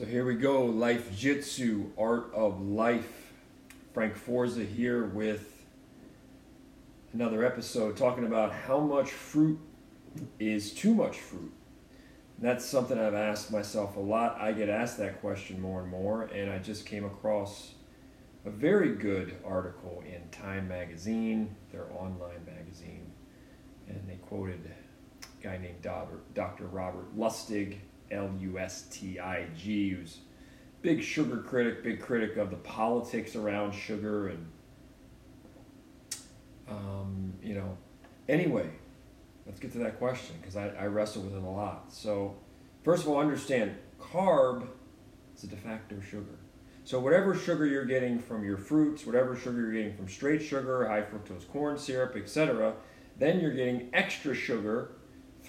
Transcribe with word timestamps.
So 0.00 0.06
here 0.06 0.24
we 0.24 0.34
go, 0.34 0.64
Life 0.64 1.14
Jitsu, 1.14 1.90
Art 1.98 2.32
of 2.32 2.62
Life. 2.62 3.34
Frank 3.92 4.16
Forza 4.16 4.64
here 4.64 5.04
with 5.04 5.62
another 7.12 7.44
episode 7.44 7.98
talking 7.98 8.24
about 8.24 8.50
how 8.50 8.80
much 8.80 9.10
fruit 9.10 9.58
is 10.38 10.72
too 10.72 10.94
much 10.94 11.18
fruit. 11.18 11.52
And 12.38 12.48
that's 12.48 12.64
something 12.64 12.98
I've 12.98 13.12
asked 13.12 13.52
myself 13.52 13.96
a 13.96 14.00
lot. 14.00 14.40
I 14.40 14.52
get 14.52 14.70
asked 14.70 14.96
that 14.96 15.20
question 15.20 15.60
more 15.60 15.82
and 15.82 15.90
more, 15.90 16.22
and 16.22 16.50
I 16.50 16.60
just 16.60 16.86
came 16.86 17.04
across 17.04 17.74
a 18.46 18.50
very 18.50 18.94
good 18.94 19.36
article 19.44 20.02
in 20.06 20.26
Time 20.30 20.66
Magazine, 20.66 21.54
their 21.72 21.92
online 21.92 22.42
magazine, 22.46 23.12
and 23.86 24.02
they 24.08 24.16
quoted 24.16 24.60
a 25.22 25.42
guy 25.42 25.58
named 25.58 25.82
Dr. 25.82 26.64
Robert 26.68 27.14
Lustig 27.18 27.76
L 28.10 28.30
U 28.40 28.58
S 28.58 28.82
T 28.90 29.18
I 29.18 29.46
G, 29.56 29.90
who's 29.90 30.18
big 30.82 31.02
sugar 31.02 31.38
critic, 31.38 31.82
big 31.82 32.00
critic 32.00 32.36
of 32.36 32.50
the 32.50 32.56
politics 32.56 33.36
around 33.36 33.72
sugar, 33.72 34.28
and 34.28 34.46
um, 36.68 37.34
you 37.42 37.54
know. 37.54 37.76
Anyway, 38.28 38.70
let's 39.46 39.58
get 39.58 39.72
to 39.72 39.78
that 39.78 39.98
question 39.98 40.36
because 40.40 40.56
I, 40.56 40.68
I 40.68 40.86
wrestle 40.86 41.22
with 41.22 41.34
it 41.34 41.42
a 41.42 41.48
lot. 41.48 41.92
So, 41.92 42.36
first 42.84 43.02
of 43.02 43.08
all, 43.08 43.18
understand 43.18 43.74
carb 44.00 44.68
is 45.36 45.44
a 45.44 45.48
de 45.48 45.56
facto 45.56 46.00
sugar. 46.00 46.38
So 46.84 46.98
whatever 46.98 47.34
sugar 47.34 47.66
you're 47.66 47.84
getting 47.84 48.18
from 48.18 48.42
your 48.44 48.56
fruits, 48.56 49.04
whatever 49.04 49.36
sugar 49.36 49.60
you're 49.60 49.72
getting 49.72 49.94
from 49.94 50.08
straight 50.08 50.42
sugar, 50.42 50.88
high 50.88 51.02
fructose 51.02 51.46
corn 51.48 51.78
syrup, 51.78 52.16
etc., 52.16 52.74
then 53.18 53.38
you're 53.38 53.52
getting 53.52 53.90
extra 53.92 54.34
sugar 54.34 54.92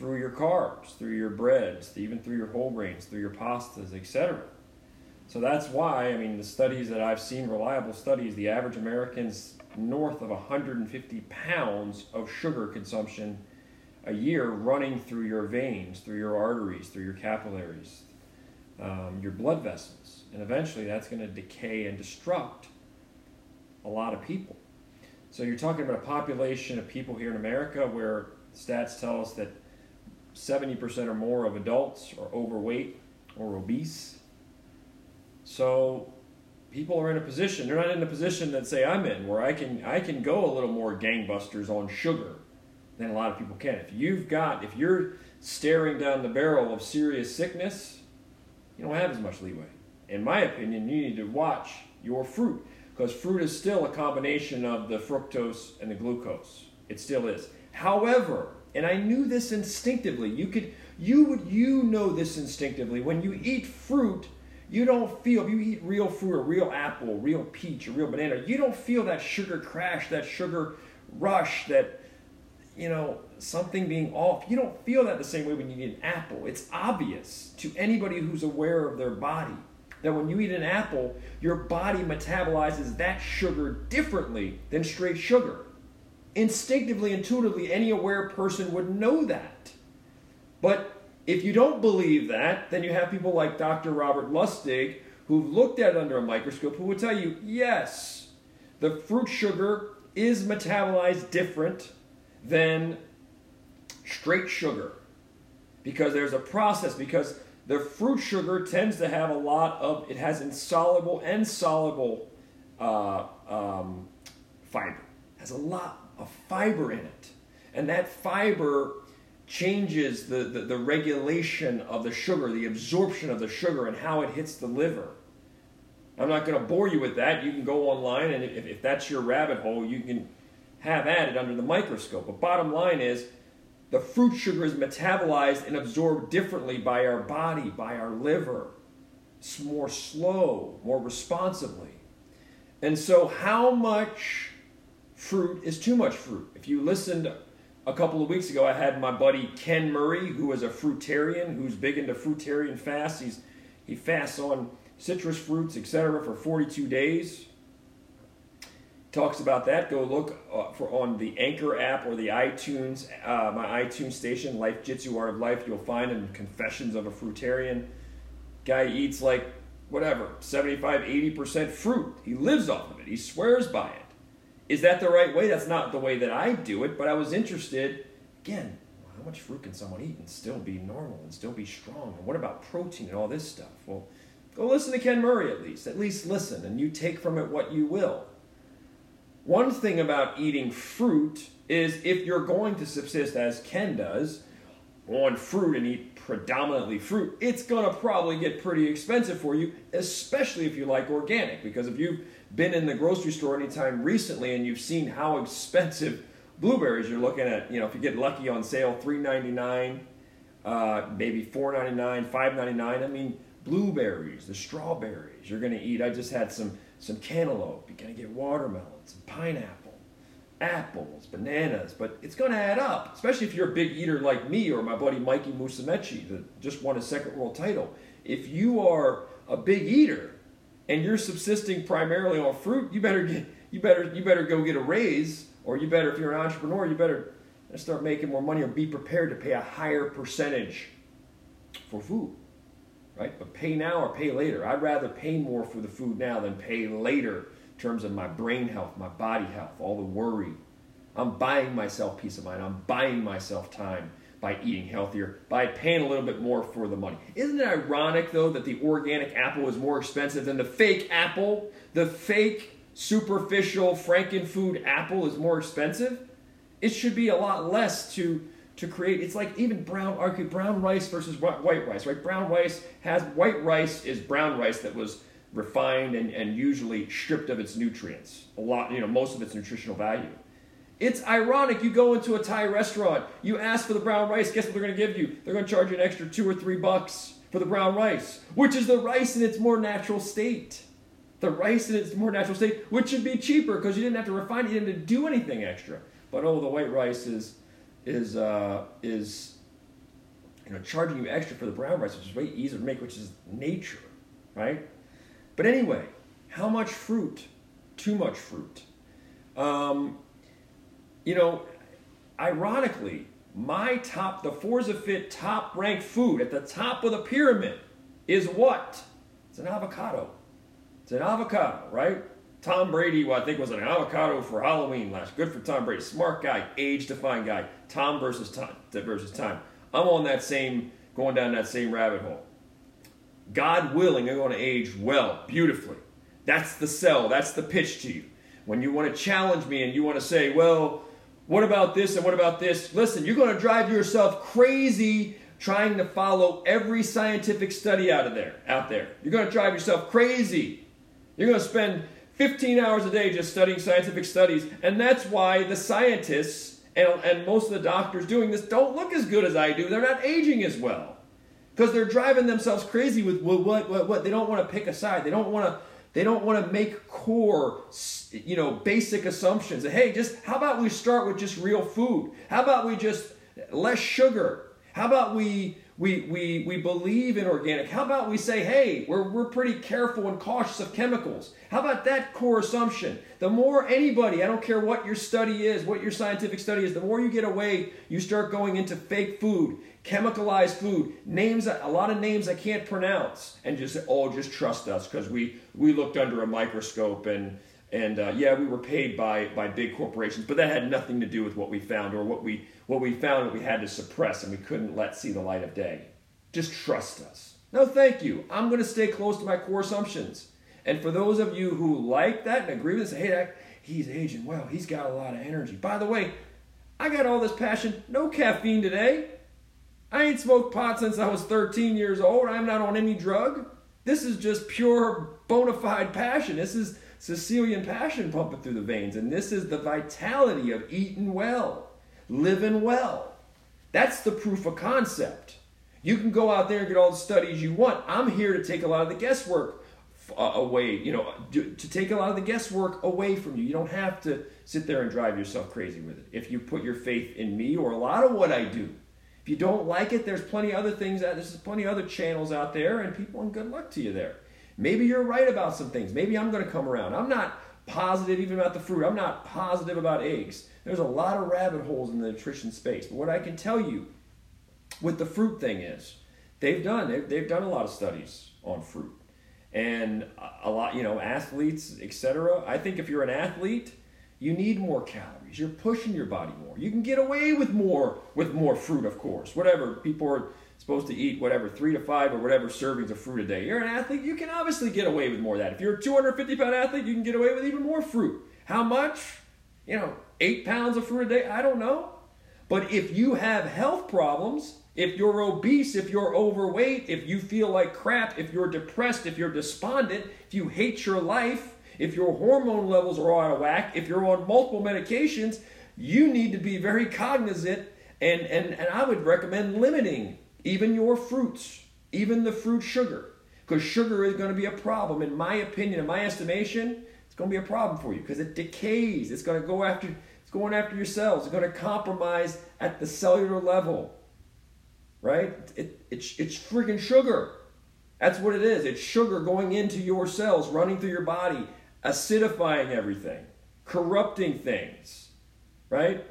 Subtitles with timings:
[0.01, 4.41] through your carbs, through your breads, even through your whole grains, through your pastas, etc.
[5.27, 9.59] So that's why, I mean, the studies that I've seen, reliable studies, the average American's
[9.77, 13.37] north of 150 pounds of sugar consumption
[14.05, 18.01] a year running through your veins, through your arteries, through your capillaries,
[18.81, 20.23] um, your blood vessels.
[20.33, 22.65] And eventually that's going to decay and destruct
[23.85, 24.55] a lot of people.
[25.29, 29.33] So you're talking about a population of people here in America where stats tell us
[29.33, 29.60] that
[30.35, 32.99] 70% or more of adults are overweight
[33.35, 34.19] or obese.
[35.43, 36.13] So
[36.71, 39.41] people are in a position, they're not in a position that say I'm in, where
[39.41, 42.35] I can I can go a little more gangbusters on sugar
[42.97, 43.75] than a lot of people can.
[43.75, 47.99] If you've got if you're staring down the barrel of serious sickness,
[48.77, 49.65] you don't have as much leeway.
[50.07, 51.71] In my opinion, you need to watch
[52.03, 52.65] your fruit
[52.95, 56.65] because fruit is still a combination of the fructose and the glucose.
[56.89, 57.49] It still is.
[57.71, 60.29] However, and I knew this instinctively.
[60.29, 63.01] You could you would you know this instinctively.
[63.01, 64.27] When you eat fruit,
[64.69, 67.91] you don't feel if you eat real fruit, a real apple, a real peach, a
[67.91, 70.75] real banana, you don't feel that sugar crash, that sugar
[71.17, 71.99] rush, that
[72.77, 74.45] you know, something being off.
[74.47, 76.45] You don't feel that the same way when you eat an apple.
[76.45, 79.55] It's obvious to anybody who's aware of their body
[80.01, 85.65] that when you eat an apple, your body metabolizes that sugar differently than straight sugar.
[86.35, 89.71] Instinctively, intuitively, any aware person would know that.
[90.61, 93.91] But if you don't believe that, then you have people like Dr.
[93.91, 94.97] Robert Lustig
[95.31, 98.27] who've looked at it under a microscope who will tell you, yes,
[98.81, 101.93] the fruit sugar is metabolized different
[102.43, 102.97] than
[104.05, 104.91] straight sugar
[105.83, 110.17] because there's a process because the fruit sugar tends to have a lot of it
[110.17, 112.29] has insoluble and soluble
[112.79, 114.07] uh, um,
[114.63, 115.01] fiber
[115.37, 117.29] has a lot a fiber in it.
[117.73, 118.93] And that fiber
[119.47, 124.21] changes the, the, the, regulation of the sugar, the absorption of the sugar, and how
[124.21, 125.09] it hits the liver.
[126.17, 127.43] I'm not going to bore you with that.
[127.43, 130.29] You can go online, and if, if that's your rabbit hole, you can
[130.79, 132.27] have at it under the microscope.
[132.27, 133.25] But bottom line is,
[133.89, 138.71] the fruit sugar is metabolized and absorbed differently by our body, by our liver.
[139.39, 141.89] It's more slow, more responsibly.
[142.81, 144.50] And so, how much
[145.21, 146.51] fruit is too much fruit.
[146.55, 147.31] If you listened
[147.85, 151.55] a couple of weeks ago, I had my buddy Ken Murray, who is a fruitarian,
[151.55, 153.21] who's big into fruitarian fasts.
[153.21, 153.41] He's,
[153.85, 157.45] he fasts on citrus fruits, etc., for 42 days.
[159.11, 159.91] Talks about that.
[159.91, 164.57] Go look uh, for on the Anchor app or the iTunes, uh, my iTunes station,
[164.57, 165.65] Life Jitsu Art of Life.
[165.67, 167.85] You'll find in Confessions of a Fruitarian.
[168.65, 169.45] Guy eats like
[169.89, 172.17] whatever 75, 80% fruit.
[172.23, 173.07] He lives off of it.
[173.07, 174.00] He swears by it.
[174.71, 175.49] Is that the right way?
[175.49, 178.07] That's not the way that I do it, but I was interested.
[178.41, 178.77] Again,
[179.17, 182.13] how much fruit can someone eat and still be normal and still be strong?
[182.17, 183.67] And what about protein and all this stuff?
[183.85, 184.07] Well,
[184.55, 185.87] go listen to Ken Murray at least.
[185.87, 188.23] At least listen, and you take from it what you will.
[189.43, 194.43] One thing about eating fruit is if you're going to subsist as Ken does
[195.05, 199.73] on fruit and eat predominantly fruit, it's going to probably get pretty expensive for you,
[199.93, 201.63] especially if you like organic.
[201.63, 202.21] Because if you've
[202.55, 206.23] been in the grocery store anytime recently and you've seen how expensive
[206.59, 209.99] blueberries you're looking at, you know, if you get lucky on sale, $3.99,
[210.63, 213.03] uh, maybe $4.99, $5.99.
[213.03, 216.01] I mean, blueberries, the strawberries you're going to eat.
[216.01, 217.85] I just had some, some cantaloupe.
[217.87, 219.80] You're going to get watermelons, pineapple,
[220.61, 221.93] apples, bananas.
[221.93, 224.81] But it's going to add up, especially if you're a big eater like me or
[224.81, 227.93] my buddy Mikey Musumeci that just won a second world title.
[228.23, 230.35] If you are a big eater,
[230.89, 234.75] and you're subsisting primarily on fruit, you better get you better you better go get
[234.75, 237.33] a raise, or you better if you're an entrepreneur, you better
[237.75, 240.89] start making more money or be prepared to pay a higher percentage
[241.89, 242.35] for food.
[243.15, 243.37] right?
[243.37, 244.65] But pay now or pay later.
[244.67, 247.47] I'd rather pay more for the food now than pay later
[247.81, 250.53] terms of my brain health, my body health, all the worry.
[251.15, 252.61] I'm buying myself peace of mind.
[252.61, 256.95] I'm buying myself time by eating healthier, by paying a little bit more for the
[256.95, 257.17] money.
[257.35, 261.69] Isn't it ironic, though, that the organic apple is more expensive than the fake apple?
[261.93, 266.29] The fake, superficial Frankenfood apple is more expensive?
[266.81, 268.47] It should be a lot less to
[268.77, 270.15] to create it's like even brown
[270.47, 274.95] brown rice versus white rice right brown rice has white rice is brown rice that
[274.95, 275.21] was
[275.53, 279.53] refined and, and usually stripped of its nutrients a lot you know most of its
[279.53, 280.29] nutritional value
[281.01, 281.81] it's ironic.
[281.83, 284.83] You go into a Thai restaurant, you ask for the brown rice, guess what they're
[284.83, 285.35] going to give you?
[285.43, 288.41] They're going to charge you an extra two or three bucks for the brown rice,
[288.53, 290.83] which is the rice in its more natural state.
[291.39, 294.27] The rice in its more natural state, which should be cheaper because you didn't have
[294.27, 295.99] to refine it, you didn't do anything extra.
[296.29, 297.55] But oh, the white rice is
[298.05, 299.55] is uh, is
[300.67, 303.01] you know charging you extra for the brown rice, which is way easier to make,
[303.01, 303.97] which is nature,
[304.53, 304.87] right?
[305.61, 306.05] But anyway,
[306.47, 307.45] how much fruit?
[307.95, 308.81] Too much fruit.
[309.55, 310.17] Um,
[311.23, 311.67] you know,
[312.39, 317.79] ironically, my top, the Forza Fit top ranked food at the top of the pyramid
[318.27, 319.03] is what?
[319.51, 320.31] It's an avocado.
[321.03, 322.23] It's an avocado, right?
[322.63, 325.37] Tom Brady, well, I think was an avocado for Halloween last.
[325.37, 326.01] Good for Tom Brady.
[326.01, 327.67] Smart guy, age-defying guy.
[327.87, 329.59] Tom versus time versus time.
[329.93, 332.47] I'm on that same, going down that same rabbit hole.
[333.53, 335.97] God willing, I'm going to age well, beautifully.
[336.45, 337.29] That's the sell.
[337.29, 338.25] That's the pitch to you.
[338.65, 341.03] When you want to challenge me and you want to say, well,
[341.47, 342.93] what about this and what about this?
[342.93, 348.33] Listen, you're going to drive yourself crazy trying to follow every scientific study out of
[348.33, 349.09] there, out there.
[349.23, 350.87] You're going to drive yourself crazy.
[351.37, 355.63] You're going to spend 15 hours a day just studying scientific studies, and that's why
[355.63, 359.55] the scientists and, and most of the doctors doing this don't look as good as
[359.55, 359.87] I do.
[359.87, 361.17] They're not aging as well
[361.75, 364.23] because they're driving themselves crazy with what, what, what, what.
[364.23, 365.23] They don't want to pick a side.
[365.23, 365.79] They don't want to
[366.13, 367.83] they don't want to make core,
[368.31, 369.83] you know, basic assumptions.
[369.85, 372.31] Hey, just how about we start with just real food?
[372.49, 373.31] How about we just
[373.71, 374.71] less sugar?
[374.93, 377.87] How about we we we we believe in organic?
[377.87, 381.53] How about we say, hey, we're we're pretty careful and cautious of chemicals?
[381.69, 383.19] How about that core assumption?
[383.37, 386.95] The more anybody, I don't care what your study is, what your scientific study is,
[386.95, 391.87] the more you get away, you start going into fake food chemicalized food, names a
[391.87, 395.93] lot of names I can't pronounce, and just oh, just trust us because we we
[395.93, 397.59] looked under a microscope and
[397.91, 401.27] and uh, yeah, we were paid by by big corporations, but that had nothing to
[401.27, 403.87] do with what we found or what we what we found that we had to
[403.87, 406.01] suppress and we couldn't let see the light of day.
[406.51, 407.53] Just trust us.
[407.71, 408.43] No, thank you.
[408.49, 410.49] I'm going to stay close to my core assumptions.
[410.85, 414.09] And for those of you who like that and agree with this, hey, that, he's
[414.09, 414.67] aging well.
[414.67, 415.77] He's got a lot of energy.
[415.77, 416.33] By the way,
[416.99, 418.03] I got all this passion.
[418.09, 419.29] No caffeine today.
[420.11, 422.49] I ain't smoked pot since I was 13 years old.
[422.49, 423.67] I'm not on any drug.
[424.03, 426.57] This is just pure bona fide passion.
[426.57, 429.15] This is Sicilian passion pumping through the veins.
[429.15, 431.90] And this is the vitality of eating well,
[432.31, 433.33] living well.
[433.91, 435.57] That's the proof of concept.
[436.01, 438.03] You can go out there and get all the studies you want.
[438.07, 439.83] I'm here to take a lot of the guesswork
[440.35, 443.63] uh, away, you know, to take a lot of the guesswork away from you.
[443.63, 446.27] You don't have to sit there and drive yourself crazy with it.
[446.31, 448.89] If you put your faith in me or a lot of what I do,
[449.43, 452.73] if you don't like it, there's plenty other things out there's plenty other channels out
[452.73, 454.37] there and people and good luck to you there.
[454.77, 456.13] Maybe you're right about some things.
[456.13, 457.13] Maybe I'm going to come around.
[457.13, 459.05] I'm not positive even about the fruit.
[459.05, 460.67] I'm not positive about eggs.
[460.83, 463.07] There's a lot of rabbit holes in the nutrition space.
[463.07, 464.07] But what I can tell you
[465.01, 466.15] with the fruit thing is
[466.59, 469.11] they've done they've, they've done a lot of studies on fruit
[469.73, 470.25] and
[470.63, 473.93] a lot you know athletes etc i think if you're an athlete
[474.41, 475.59] you need more calories.
[475.59, 476.75] You're pushing your body more.
[476.75, 479.55] You can get away with more with more fruit, of course.
[479.55, 480.47] Whatever people are
[480.81, 483.67] supposed to eat, whatever three to five or whatever servings of fruit a day.
[483.67, 484.23] You're an athlete.
[484.23, 485.73] You can obviously get away with more of that.
[485.73, 488.41] If you're a 250 pound athlete, you can get away with even more fruit.
[488.65, 489.19] How much?
[489.85, 491.47] You know, eight pounds of fruit a day.
[491.47, 492.13] I don't know.
[492.67, 497.69] But if you have health problems, if you're obese, if you're overweight, if you feel
[497.69, 502.35] like crap, if you're depressed, if you're despondent, if you hate your life, if your
[502.35, 505.59] hormone levels are out of whack, if you're on multiple medications,
[505.95, 507.87] you need to be very cognizant
[508.19, 513.33] and, and, and I would recommend limiting even your fruits, even the fruit sugar.
[513.65, 515.21] Because sugar is going to be a problem.
[515.21, 518.39] In my opinion, in my estimation, it's going to be a problem for you because
[518.39, 519.31] it decays.
[519.31, 521.43] It's going to go after it's going after your cells.
[521.43, 524.13] It's going to compromise at the cellular level.
[525.21, 525.53] Right?
[525.77, 527.53] It, it's, it's freaking sugar.
[528.19, 528.83] That's what it is.
[528.83, 531.65] It's sugar going into your cells, running through your body,
[532.03, 533.45] acidifying everything,
[533.85, 535.29] corrupting things,
[535.89, 536.25] right?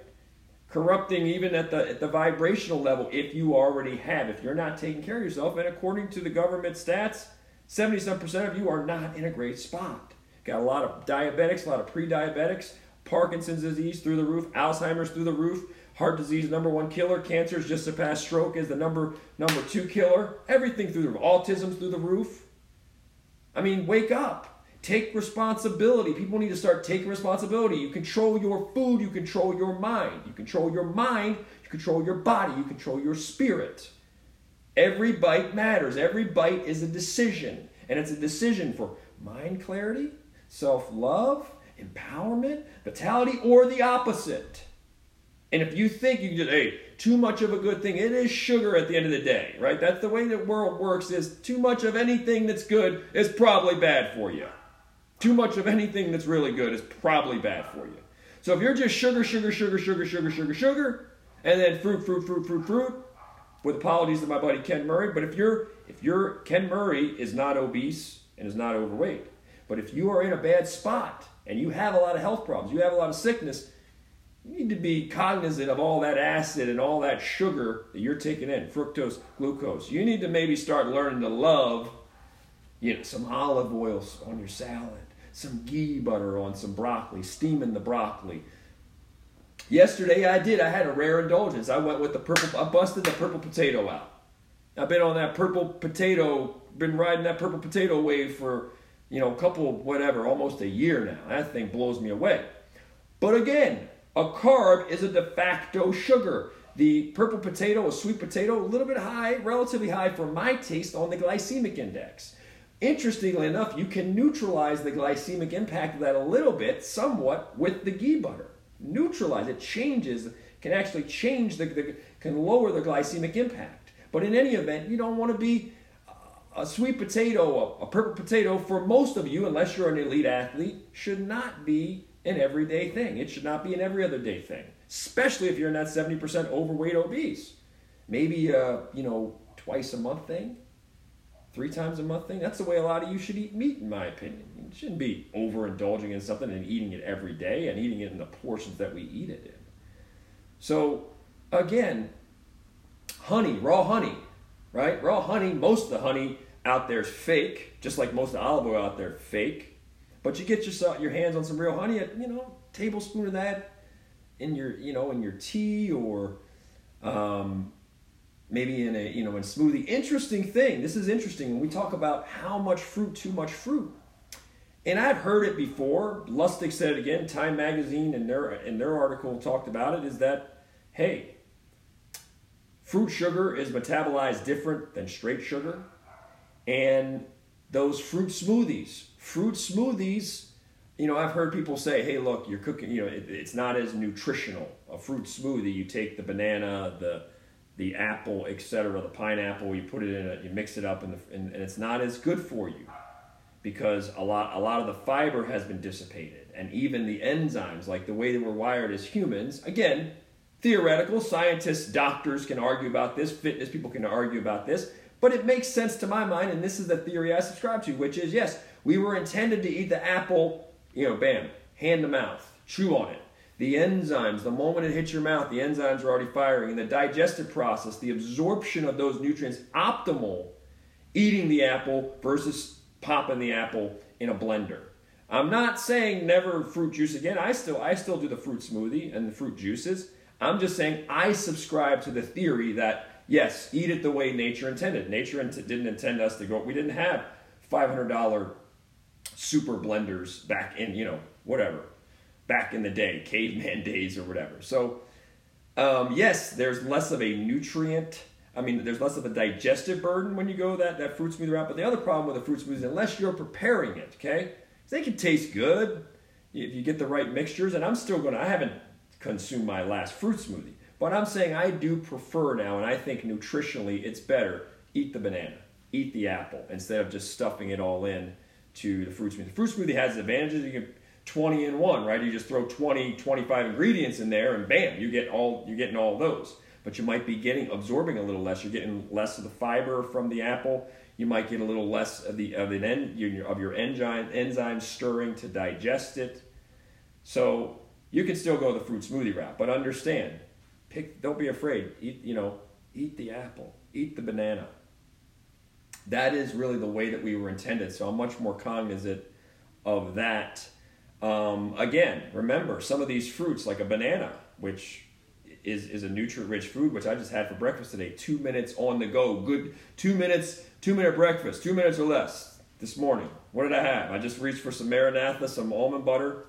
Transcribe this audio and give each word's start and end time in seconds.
Corrupting 0.70 1.26
even 1.26 1.54
at 1.54 1.70
the 1.70 1.88
at 1.88 2.00
the 2.00 2.08
vibrational 2.08 2.80
level 2.80 3.08
if 3.12 3.34
you 3.34 3.54
already 3.54 3.96
have. 3.96 4.28
If 4.28 4.42
you're 4.42 4.54
not 4.54 4.78
taking 4.78 5.02
care 5.02 5.18
of 5.18 5.24
yourself, 5.24 5.58
and 5.58 5.68
according 5.68 6.08
to 6.10 6.20
the 6.20 6.30
government 6.30 6.76
stats, 6.76 7.26
77% 7.68 8.50
of 8.50 8.58
you 8.58 8.68
are 8.68 8.84
not 8.84 9.16
in 9.16 9.24
a 9.24 9.30
great 9.30 9.58
spot. 9.58 10.12
Got 10.44 10.60
a 10.60 10.64
lot 10.64 10.84
of 10.84 11.06
diabetics, 11.06 11.66
a 11.66 11.70
lot 11.70 11.80
of 11.80 11.86
pre-diabetics, 11.86 12.72
Parkinson's 13.04 13.62
disease 13.62 14.00
through 14.00 14.16
the 14.16 14.24
roof, 14.24 14.46
Alzheimer's 14.52 15.10
through 15.10 15.24
the 15.24 15.32
roof, 15.32 15.70
heart 15.94 16.16
disease 16.16 16.50
number 16.50 16.68
one 16.68 16.88
killer, 16.88 17.20
cancer's 17.20 17.68
just 17.68 17.84
surpassed 17.84 18.24
stroke 18.24 18.56
as 18.56 18.68
the 18.68 18.74
number 18.74 19.14
number 19.38 19.62
two 19.62 19.86
killer, 19.86 20.38
everything 20.48 20.92
through 20.92 21.02
the 21.02 21.10
roof, 21.10 21.20
autism's 21.20 21.76
through 21.76 21.90
the 21.90 21.98
roof. 21.98 22.46
I 23.54 23.62
mean, 23.62 23.86
wake 23.86 24.10
up. 24.10 24.49
Take 24.82 25.14
responsibility. 25.14 26.14
People 26.14 26.38
need 26.38 26.48
to 26.48 26.56
start 26.56 26.84
taking 26.84 27.08
responsibility. 27.08 27.76
You 27.76 27.90
control 27.90 28.40
your 28.40 28.70
food, 28.74 29.00
you 29.00 29.10
control 29.10 29.54
your 29.54 29.78
mind. 29.78 30.22
You 30.26 30.32
control 30.32 30.72
your 30.72 30.84
mind, 30.84 31.36
you 31.62 31.68
control 31.68 32.02
your 32.02 32.14
body, 32.14 32.54
you 32.56 32.64
control 32.64 32.98
your 32.98 33.14
spirit. 33.14 33.90
Every 34.76 35.12
bite 35.12 35.54
matters. 35.54 35.96
Every 35.98 36.24
bite 36.24 36.64
is 36.64 36.82
a 36.82 36.86
decision. 36.86 37.68
And 37.88 37.98
it's 37.98 38.10
a 38.10 38.16
decision 38.16 38.72
for 38.72 38.96
mind 39.20 39.62
clarity, 39.64 40.12
self 40.48 40.88
love, 40.92 41.50
empowerment, 41.78 42.62
vitality, 42.84 43.38
or 43.42 43.66
the 43.66 43.82
opposite. 43.82 44.64
And 45.52 45.60
if 45.60 45.76
you 45.76 45.88
think 45.88 46.20
you 46.20 46.28
can 46.28 46.38
just, 46.38 46.50
hey, 46.50 46.80
too 46.96 47.16
much 47.16 47.42
of 47.42 47.52
a 47.52 47.58
good 47.58 47.82
thing, 47.82 47.96
it 47.96 48.12
is 48.12 48.30
sugar 48.30 48.76
at 48.76 48.88
the 48.88 48.96
end 48.96 49.06
of 49.06 49.12
the 49.12 49.20
day, 49.20 49.56
right? 49.58 49.80
That's 49.80 50.00
the 50.00 50.08
way 50.08 50.28
the 50.28 50.38
world 50.38 50.80
works 50.80 51.10
is 51.10 51.36
too 51.40 51.58
much 51.58 51.82
of 51.82 51.96
anything 51.96 52.46
that's 52.46 52.64
good 52.64 53.04
is 53.12 53.28
probably 53.28 53.74
bad 53.74 54.14
for 54.14 54.30
you. 54.30 54.46
Too 55.20 55.34
much 55.34 55.58
of 55.58 55.66
anything 55.66 56.10
that's 56.10 56.24
really 56.24 56.52
good 56.52 56.72
is 56.72 56.80
probably 56.80 57.38
bad 57.38 57.66
for 57.66 57.86
you. 57.86 57.98
So 58.40 58.54
if 58.54 58.62
you're 58.62 58.74
just 58.74 58.94
sugar, 58.94 59.22
sugar, 59.22 59.52
sugar, 59.52 59.78
sugar, 59.78 60.06
sugar, 60.06 60.30
sugar, 60.30 60.54
sugar, 60.54 61.10
and 61.44 61.60
then 61.60 61.78
fruit, 61.78 62.06
fruit, 62.06 62.26
fruit, 62.26 62.46
fruit, 62.46 62.66
fruit, 62.66 63.06
with 63.62 63.76
apologies 63.76 64.22
to 64.22 64.26
my 64.26 64.38
buddy 64.38 64.60
Ken 64.60 64.86
Murray, 64.86 65.12
but 65.12 65.22
if 65.22 65.34
you're 65.34 65.68
if 65.86 66.02
you're 66.02 66.36
Ken 66.46 66.70
Murray 66.70 67.08
is 67.08 67.34
not 67.34 67.58
obese 67.58 68.20
and 68.38 68.48
is 68.48 68.54
not 68.54 68.74
overweight, 68.74 69.26
but 69.68 69.78
if 69.78 69.92
you 69.92 70.10
are 70.10 70.22
in 70.22 70.32
a 70.32 70.38
bad 70.38 70.66
spot 70.66 71.28
and 71.46 71.60
you 71.60 71.68
have 71.68 71.94
a 71.94 71.98
lot 71.98 72.16
of 72.16 72.22
health 72.22 72.46
problems, 72.46 72.72
you 72.72 72.80
have 72.80 72.94
a 72.94 72.96
lot 72.96 73.10
of 73.10 73.14
sickness, 73.14 73.70
you 74.46 74.56
need 74.56 74.70
to 74.70 74.76
be 74.76 75.06
cognizant 75.06 75.68
of 75.68 75.78
all 75.78 76.00
that 76.00 76.16
acid 76.16 76.70
and 76.70 76.80
all 76.80 77.00
that 77.00 77.20
sugar 77.20 77.84
that 77.92 78.00
you're 78.00 78.14
taking 78.14 78.48
in, 78.48 78.68
fructose, 78.68 79.18
glucose. 79.36 79.90
You 79.90 80.02
need 80.02 80.22
to 80.22 80.28
maybe 80.28 80.56
start 80.56 80.86
learning 80.86 81.20
to 81.20 81.28
love, 81.28 81.90
you 82.80 82.96
know, 82.96 83.02
some 83.02 83.26
olive 83.26 83.74
oils 83.74 84.22
on 84.26 84.38
your 84.38 84.48
salad 84.48 85.09
some 85.40 85.62
ghee 85.64 85.98
butter 85.98 86.38
on 86.38 86.54
some 86.54 86.74
broccoli, 86.74 87.22
steaming 87.22 87.72
the 87.72 87.80
broccoli. 87.80 88.42
Yesterday 89.70 90.26
I 90.26 90.38
did. 90.38 90.60
I 90.60 90.68
had 90.68 90.86
a 90.86 90.92
rare 90.92 91.20
indulgence. 91.20 91.70
I 91.70 91.78
went 91.78 92.00
with 92.00 92.12
the 92.12 92.18
purple. 92.18 92.60
I 92.60 92.64
busted 92.64 93.04
the 93.04 93.10
purple 93.12 93.38
potato 93.38 93.88
out. 93.88 94.20
I've 94.76 94.88
been 94.88 95.00
on 95.00 95.16
that 95.16 95.34
purple 95.34 95.64
potato. 95.66 96.60
Been 96.76 96.96
riding 96.96 97.24
that 97.24 97.38
purple 97.38 97.58
potato 97.58 98.00
wave 98.00 98.36
for 98.36 98.70
you 99.08 99.18
know 99.18 99.32
a 99.32 99.36
couple 99.36 99.72
whatever, 99.72 100.26
almost 100.26 100.60
a 100.60 100.68
year 100.68 101.04
now. 101.06 101.18
That 101.28 101.52
thing 101.52 101.68
blows 101.68 102.00
me 102.00 102.10
away. 102.10 102.44
But 103.18 103.34
again, 103.34 103.88
a 104.16 104.24
carb 104.24 104.90
is 104.90 105.02
a 105.02 105.08
de 105.08 105.30
facto 105.30 105.90
sugar. 105.90 106.50
The 106.76 107.04
purple 107.12 107.38
potato, 107.38 107.88
a 107.88 107.92
sweet 107.92 108.18
potato, 108.18 108.58
a 108.58 108.66
little 108.66 108.86
bit 108.86 108.98
high, 108.98 109.36
relatively 109.36 109.88
high 109.88 110.10
for 110.10 110.26
my 110.26 110.54
taste 110.56 110.94
on 110.94 111.10
the 111.10 111.16
glycemic 111.16 111.78
index. 111.78 112.36
Interestingly 112.80 113.46
enough, 113.46 113.76
you 113.76 113.84
can 113.84 114.14
neutralize 114.14 114.82
the 114.82 114.92
glycemic 114.92 115.52
impact 115.52 115.96
of 115.96 116.00
that 116.00 116.14
a 116.14 116.20
little 116.20 116.52
bit, 116.52 116.82
somewhat, 116.82 117.58
with 117.58 117.84
the 117.84 117.90
ghee 117.90 118.18
butter. 118.18 118.52
Neutralize 118.78 119.48
it, 119.48 119.60
changes, 119.60 120.28
can 120.62 120.72
actually 120.72 121.02
change 121.02 121.58
the, 121.58 121.66
the 121.66 121.96
can 122.20 122.38
lower 122.38 122.72
the 122.72 122.80
glycemic 122.80 123.36
impact. 123.36 123.92
But 124.12 124.24
in 124.24 124.34
any 124.34 124.54
event, 124.54 124.88
you 124.88 124.96
don't 124.96 125.18
want 125.18 125.30
to 125.30 125.38
be 125.38 125.72
a 126.56 126.64
sweet 126.64 126.98
potato, 126.98 127.78
a, 127.80 127.84
a 127.84 127.86
purple 127.86 128.14
potato 128.14 128.58
for 128.58 128.86
most 128.86 129.18
of 129.18 129.28
you, 129.28 129.46
unless 129.46 129.76
you're 129.76 129.92
an 129.92 129.98
elite 129.98 130.26
athlete, 130.26 130.76
should 130.92 131.26
not 131.26 131.66
be 131.66 132.06
an 132.24 132.40
everyday 132.40 132.88
thing. 132.88 133.18
It 133.18 133.28
should 133.28 133.44
not 133.44 133.62
be 133.62 133.74
an 133.74 133.80
every 133.80 134.04
other 134.04 134.18
day 134.18 134.40
thing, 134.40 134.64
especially 134.88 135.48
if 135.48 135.58
you're 135.58 135.72
that 135.72 135.86
70% 135.86 136.46
overweight 136.46 136.94
obese. 136.94 137.54
Maybe 138.08 138.50
a, 138.50 138.84
you 138.94 139.02
know, 139.02 139.38
twice 139.56 139.92
a 139.92 139.98
month 139.98 140.26
thing 140.26 140.56
three 141.52 141.70
times 141.70 141.98
a 141.98 142.02
month 142.02 142.28
thing. 142.28 142.38
That's 142.38 142.58
the 142.58 142.64
way 142.64 142.76
a 142.76 142.82
lot 142.82 143.02
of 143.02 143.10
you 143.10 143.18
should 143.18 143.36
eat 143.36 143.54
meat, 143.54 143.78
in 143.78 143.88
my 143.88 144.06
opinion. 144.06 144.44
You 144.56 144.76
shouldn't 144.76 144.98
be 144.98 145.28
overindulging 145.34 146.12
in 146.12 146.20
something 146.20 146.50
and 146.50 146.64
eating 146.64 146.92
it 146.92 147.02
every 147.02 147.32
day 147.32 147.68
and 147.68 147.78
eating 147.78 148.00
it 148.00 148.12
in 148.12 148.18
the 148.18 148.26
portions 148.26 148.78
that 148.78 148.94
we 148.94 149.02
eat 149.02 149.30
it 149.30 149.42
in. 149.46 149.60
So, 150.58 151.06
again, 151.50 152.10
honey, 153.22 153.54
raw 153.54 153.84
honey, 153.84 154.14
right? 154.72 155.02
Raw 155.02 155.20
honey, 155.20 155.52
most 155.52 155.84
of 155.84 155.90
the 155.90 156.00
honey 156.00 156.38
out 156.64 156.88
there 156.88 157.00
is 157.00 157.08
fake, 157.08 157.80
just 157.80 157.98
like 157.98 158.12
most 158.12 158.28
of 158.28 158.32
the 158.34 158.40
olive 158.40 158.66
oil 158.66 158.84
out 158.84 158.96
there 158.96 159.14
fake. 159.14 159.78
But 160.22 160.38
you 160.38 160.44
get 160.44 160.66
yourself 160.66 161.00
your 161.00 161.10
hands 161.10 161.34
on 161.34 161.44
some 161.44 161.58
real 161.58 161.76
honey, 161.76 161.94
you 161.96 162.28
know, 162.28 162.52
tablespoon 162.72 163.26
of 163.26 163.32
that 163.32 163.72
in 164.38 164.54
your, 164.54 164.76
you 164.78 164.92
know, 164.92 165.10
in 165.10 165.22
your 165.22 165.32
tea 165.32 165.90
or 165.90 166.36
um, 167.02 167.72
maybe 168.50 168.86
in 168.86 168.96
a 168.96 169.08
you 169.10 169.24
know 169.24 169.36
in 169.36 169.42
smoothie. 169.42 169.86
Interesting 169.86 170.44
thing. 170.44 170.82
This 170.82 170.96
is 170.96 171.08
interesting 171.08 171.50
when 171.50 171.60
we 171.60 171.68
talk 171.68 171.92
about 171.92 172.26
how 172.26 172.58
much 172.58 172.80
fruit, 172.80 173.14
too 173.14 173.32
much 173.32 173.50
fruit. 173.50 173.94
And 174.86 174.98
I've 174.98 175.18
heard 175.18 175.46
it 175.46 175.56
before. 175.56 176.24
Lustig 176.28 176.72
said 176.72 176.94
it 176.94 176.98
again. 176.98 177.26
Time 177.26 177.56
Magazine 177.56 178.14
and 178.14 178.28
their 178.28 178.52
in 178.52 178.78
their 178.78 178.96
article 178.96 179.38
talked 179.38 179.68
about 179.68 179.98
it. 179.98 180.04
Is 180.04 180.18
that 180.18 180.64
hey, 180.92 181.36
fruit 182.82 183.08
sugar 183.08 183.54
is 183.54 183.70
metabolized 183.70 184.44
different 184.44 184.94
than 184.94 185.06
straight 185.06 185.42
sugar, 185.42 185.82
and 186.66 187.24
those 187.70 188.00
fruit 188.00 188.28
smoothies, 188.28 189.04
fruit 189.18 189.54
smoothies. 189.54 190.46
You 190.96 191.06
know, 191.06 191.16
I've 191.16 191.32
heard 191.32 191.52
people 191.52 191.76
say, 191.76 192.02
"Hey, 192.02 192.18
look, 192.18 192.46
you're 192.48 192.58
cooking. 192.58 192.90
You 192.90 193.02
know, 193.02 193.06
it, 193.06 193.26
it's 193.28 193.54
not 193.54 193.76
as 193.76 193.94
nutritional. 193.94 194.68
A 194.90 194.98
fruit 194.98 195.24
smoothie, 195.24 195.72
you 195.72 195.84
take 195.84 196.16
the 196.16 196.22
banana, 196.22 196.96
the 196.98 197.24
the 197.80 197.94
apple, 197.94 198.44
etc., 198.44 199.00
the 199.00 199.08
pineapple, 199.08 199.74
you 199.74 199.82
put 199.82 200.02
it 200.02 200.14
in 200.14 200.26
it, 200.26 200.44
you 200.44 200.50
mix 200.50 200.76
it 200.76 200.84
up, 200.84 201.00
the, 201.00 201.06
and, 201.34 201.50
and 201.54 201.62
it's 201.62 201.78
not 201.78 202.02
as 202.02 202.18
good 202.18 202.38
for 202.38 202.68
you 202.68 202.86
because 203.62 204.12
a 204.18 204.22
lot, 204.22 204.54
a 204.54 204.58
lot 204.58 204.80
of 204.80 204.86
the 204.86 204.92
fiber 204.92 205.46
has 205.46 205.64
been 205.64 205.80
dissipated, 205.80 206.48
and 206.54 206.70
even 206.74 207.06
the 207.06 207.20
enzymes, 207.20 207.86
like 207.86 208.04
the 208.04 208.12
way 208.12 208.32
that 208.32 208.42
we're 208.42 208.52
wired 208.52 208.92
as 208.92 209.06
humans, 209.06 209.64
again, 209.64 210.12
theoretical, 210.60 211.22
scientists, 211.22 211.90
doctors 211.90 212.44
can 212.44 212.58
argue 212.58 212.88
about 212.88 213.16
this, 213.16 213.32
fitness 213.32 213.70
people 213.70 213.90
can 213.90 214.04
argue 214.04 214.40
about 214.40 214.66
this, 214.66 214.92
but 215.22 215.32
it 215.32 215.46
makes 215.46 215.66
sense 215.66 215.96
to 215.96 216.06
my 216.06 216.26
mind, 216.26 216.50
and 216.50 216.62
this 216.62 216.78
is 216.78 216.86
the 216.86 216.98
theory 216.98 217.32
I 217.32 217.40
subscribe 217.40 217.82
to, 217.84 217.92
which 217.92 218.18
is 218.18 218.34
yes, 218.34 218.62
we 218.84 218.98
were 218.98 219.16
intended 219.16 219.62
to 219.62 219.70
eat 219.70 219.88
the 219.88 220.06
apple, 220.06 220.70
you 220.92 221.08
know, 221.08 221.16
bam, 221.16 221.48
hand 221.76 222.02
to 222.02 222.08
mouth, 222.08 222.46
chew 222.66 222.94
on 222.94 223.12
it. 223.12 223.22
The 223.60 223.74
enzymes, 223.74 224.42
the 224.42 224.50
moment 224.50 224.86
it 224.86 224.94
hits 224.94 225.12
your 225.12 225.20
mouth, 225.20 225.50
the 225.50 225.58
enzymes 225.58 226.02
are 226.02 226.08
already 226.08 226.32
firing. 226.32 226.70
And 226.70 226.78
the 226.78 226.84
digestive 226.84 227.52
process, 227.52 227.98
the 227.98 228.10
absorption 228.10 228.86
of 228.86 228.96
those 228.96 229.20
nutrients, 229.20 229.58
optimal 229.74 230.46
eating 231.12 231.50
the 231.50 231.64
apple 231.64 232.16
versus 232.22 232.80
popping 233.02 233.38
the 233.38 233.52
apple 233.52 234.00
in 234.18 234.30
a 234.30 234.34
blender. 234.34 234.84
I'm 235.28 235.50
not 235.50 235.78
saying 235.78 236.26
never 236.26 236.64
fruit 236.64 236.94
juice 236.94 237.14
again. 237.14 237.36
I 237.36 237.52
still 237.52 237.82
I 237.82 237.96
still 237.96 238.16
do 238.16 238.28
the 238.28 238.36
fruit 238.38 238.60
smoothie 238.60 239.14
and 239.14 239.28
the 239.28 239.32
fruit 239.32 239.58
juices. 239.58 240.08
I'm 240.40 240.58
just 240.58 240.74
saying 240.74 241.04
I 241.10 241.34
subscribe 241.34 242.00
to 242.04 242.10
the 242.10 242.22
theory 242.22 242.72
that 242.72 243.24
yes, 243.28 243.68
eat 243.74 243.90
it 243.90 244.02
the 244.02 244.10
way 244.10 244.32
nature 244.32 244.70
intended. 244.70 245.10
Nature 245.10 245.44
didn't 245.44 245.86
intend 245.86 246.22
us 246.22 246.38
to 246.38 246.46
go. 246.46 246.62
We 246.62 246.72
didn't 246.72 246.96
have 246.96 247.26
$500 247.70 248.52
super 249.36 249.74
blenders 249.74 250.48
back 250.48 250.78
in, 250.78 250.94
you 250.94 251.04
know, 251.04 251.20
whatever, 251.44 251.84
back 252.50 252.74
in 252.74 252.82
the 252.82 252.90
day, 252.90 253.22
caveman 253.24 253.84
days 253.84 254.18
or 254.18 254.24
whatever. 254.24 254.60
So, 254.60 255.02
um, 255.76 256.12
yes, 256.12 256.50
there's 256.50 256.84
less 256.84 257.12
of 257.12 257.22
a 257.22 257.36
nutrient. 257.36 258.24
I 258.56 258.60
mean, 258.60 258.84
there's 258.84 259.00
less 259.00 259.16
of 259.16 259.24
a 259.24 259.28
digestive 259.28 260.02
burden 260.02 260.34
when 260.34 260.48
you 260.48 260.54
go 260.54 260.76
that, 260.76 260.98
that 260.98 261.16
fruit 261.16 261.32
smoothie 261.32 261.52
route. 261.52 261.68
But 261.68 261.76
the 261.76 261.84
other 261.84 261.96
problem 261.96 262.26
with 262.26 262.36
a 262.36 262.44
fruit 262.44 262.58
smoothie 262.58 262.82
unless 262.82 263.20
you're 263.20 263.32
preparing 263.32 263.96
it, 263.96 264.14
okay, 264.16 264.54
they 264.88 265.00
can 265.00 265.16
taste 265.16 265.54
good 265.54 266.04
if 266.52 266.74
you 266.74 266.82
get 266.82 266.98
the 266.98 267.06
right 267.06 267.32
mixtures. 267.32 267.74
And 267.74 267.84
I'm 267.84 267.94
still 267.94 268.18
going 268.18 268.34
to, 268.34 268.40
I 268.40 268.46
haven't 268.46 268.72
consumed 269.20 269.64
my 269.64 269.84
last 269.84 270.14
fruit 270.14 270.38
smoothie. 270.38 270.74
But 270.98 271.14
I'm 271.14 271.26
saying 271.26 271.54
I 271.54 271.70
do 271.70 271.96
prefer 271.98 272.56
now, 272.56 272.76
and 272.76 272.84
I 272.84 272.96
think 272.96 273.22
nutritionally 273.22 274.04
it's 274.04 274.20
better, 274.20 274.66
eat 274.92 275.12
the 275.12 275.20
banana, 275.20 275.56
eat 275.92 276.12
the 276.12 276.26
apple, 276.26 276.64
instead 276.68 277.00
of 277.00 277.10
just 277.10 277.32
stuffing 277.32 277.70
it 277.70 277.80
all 277.80 278.04
in 278.04 278.34
to 278.74 279.04
the 279.04 279.10
fruit 279.12 279.32
smoothie. 279.32 279.46
The 279.46 279.52
fruit 279.52 279.70
smoothie 279.70 279.94
has 279.94 280.16
advantages. 280.16 280.64
You 280.64 280.72
can 280.72 280.94
20 281.30 281.64
in 281.64 281.78
one, 281.78 282.04
right? 282.04 282.22
You 282.22 282.32
just 282.32 282.46
throw 282.46 282.64
20, 282.64 283.14
25 283.14 283.66
ingredients 283.66 284.18
in 284.18 284.30
there 284.30 284.54
and 284.54 284.68
bam, 284.68 285.00
you 285.00 285.10
get 285.10 285.28
all 285.28 285.64
you're 285.66 285.76
getting 285.76 285.96
all 285.96 286.18
those. 286.18 286.56
But 286.82 286.98
you 286.98 287.04
might 287.04 287.26
be 287.26 287.36
getting 287.36 287.70
absorbing 287.70 288.18
a 288.18 288.22
little 288.22 288.42
less. 288.42 288.64
You're 288.64 288.72
getting 288.72 289.06
less 289.10 289.38
of 289.38 289.44
the 289.44 289.50
fiber 289.50 290.02
from 290.02 290.28
the 290.28 290.42
apple. 290.42 290.88
You 291.18 291.26
might 291.26 291.50
get 291.50 291.60
a 291.60 291.64
little 291.64 291.88
less 291.88 292.24
of 292.24 292.36
the 292.36 292.54
of 292.54 292.72
an 292.72 292.84
en, 292.84 293.44
of 293.46 293.60
your 293.60 293.74
enzyme 293.74 294.30
enzymes 294.30 294.82
stirring 294.82 295.34
to 295.36 295.48
digest 295.48 296.16
it. 296.16 296.42
So 297.22 297.80
you 298.10 298.24
can 298.24 298.34
still 298.34 298.56
go 298.56 298.72
the 298.72 298.80
fruit 298.80 299.02
smoothie 299.02 299.36
route, 299.36 299.56
but 299.56 299.70
understand 299.70 300.40
pick. 300.88 301.22
Don't 301.22 301.38
be 301.38 301.48
afraid. 301.48 301.92
Eat, 302.00 302.22
you 302.24 302.34
know, 302.34 302.58
eat 302.94 303.16
the 303.16 303.30
apple. 303.30 303.76
Eat 303.94 304.16
the 304.16 304.22
banana. 304.22 304.66
That 306.06 306.34
is 306.34 306.54
really 306.54 306.78
the 306.78 306.86
way 306.86 307.10
that 307.10 307.22
we 307.22 307.36
were 307.36 307.48
intended. 307.48 307.92
So 307.92 308.08
I'm 308.08 308.16
much 308.16 308.40
more 308.40 308.54
cognizant 308.54 309.22
of 309.84 310.14
that. 310.16 310.66
Um, 311.22 311.74
again, 311.76 312.22
remember 312.32 312.80
some 312.80 313.02
of 313.02 313.08
these 313.08 313.30
fruits, 313.30 313.66
like 313.66 313.80
a 313.80 313.84
banana, 313.84 314.32
which 314.58 315.04
is, 315.64 315.86
is 315.86 316.02
a 316.02 316.08
nutrient 316.08 316.50
rich 316.50 316.68
food, 316.68 316.92
which 316.92 317.06
I 317.06 317.14
just 317.14 317.30
had 317.30 317.48
for 317.48 317.54
breakfast 317.54 317.90
today. 317.90 318.10
Two 318.10 318.38
minutes 318.38 318.74
on 318.76 318.98
the 318.98 319.06
go. 319.06 319.40
Good 319.40 319.74
two 319.96 320.14
minutes, 320.14 320.62
two 320.80 320.94
minute 320.94 321.16
breakfast, 321.16 321.62
two 321.62 321.74
minutes 321.74 321.98
or 321.98 322.06
less 322.06 322.60
this 322.78 322.96
morning. 322.96 323.28
What 323.52 323.64
did 323.64 323.72
I 323.72 323.82
have? 323.82 324.10
I 324.10 324.18
just 324.18 324.40
reached 324.40 324.60
for 324.60 324.72
some 324.72 324.88
Maranatha, 324.88 325.48
some 325.48 325.72
almond 325.72 326.04
butter, 326.04 326.46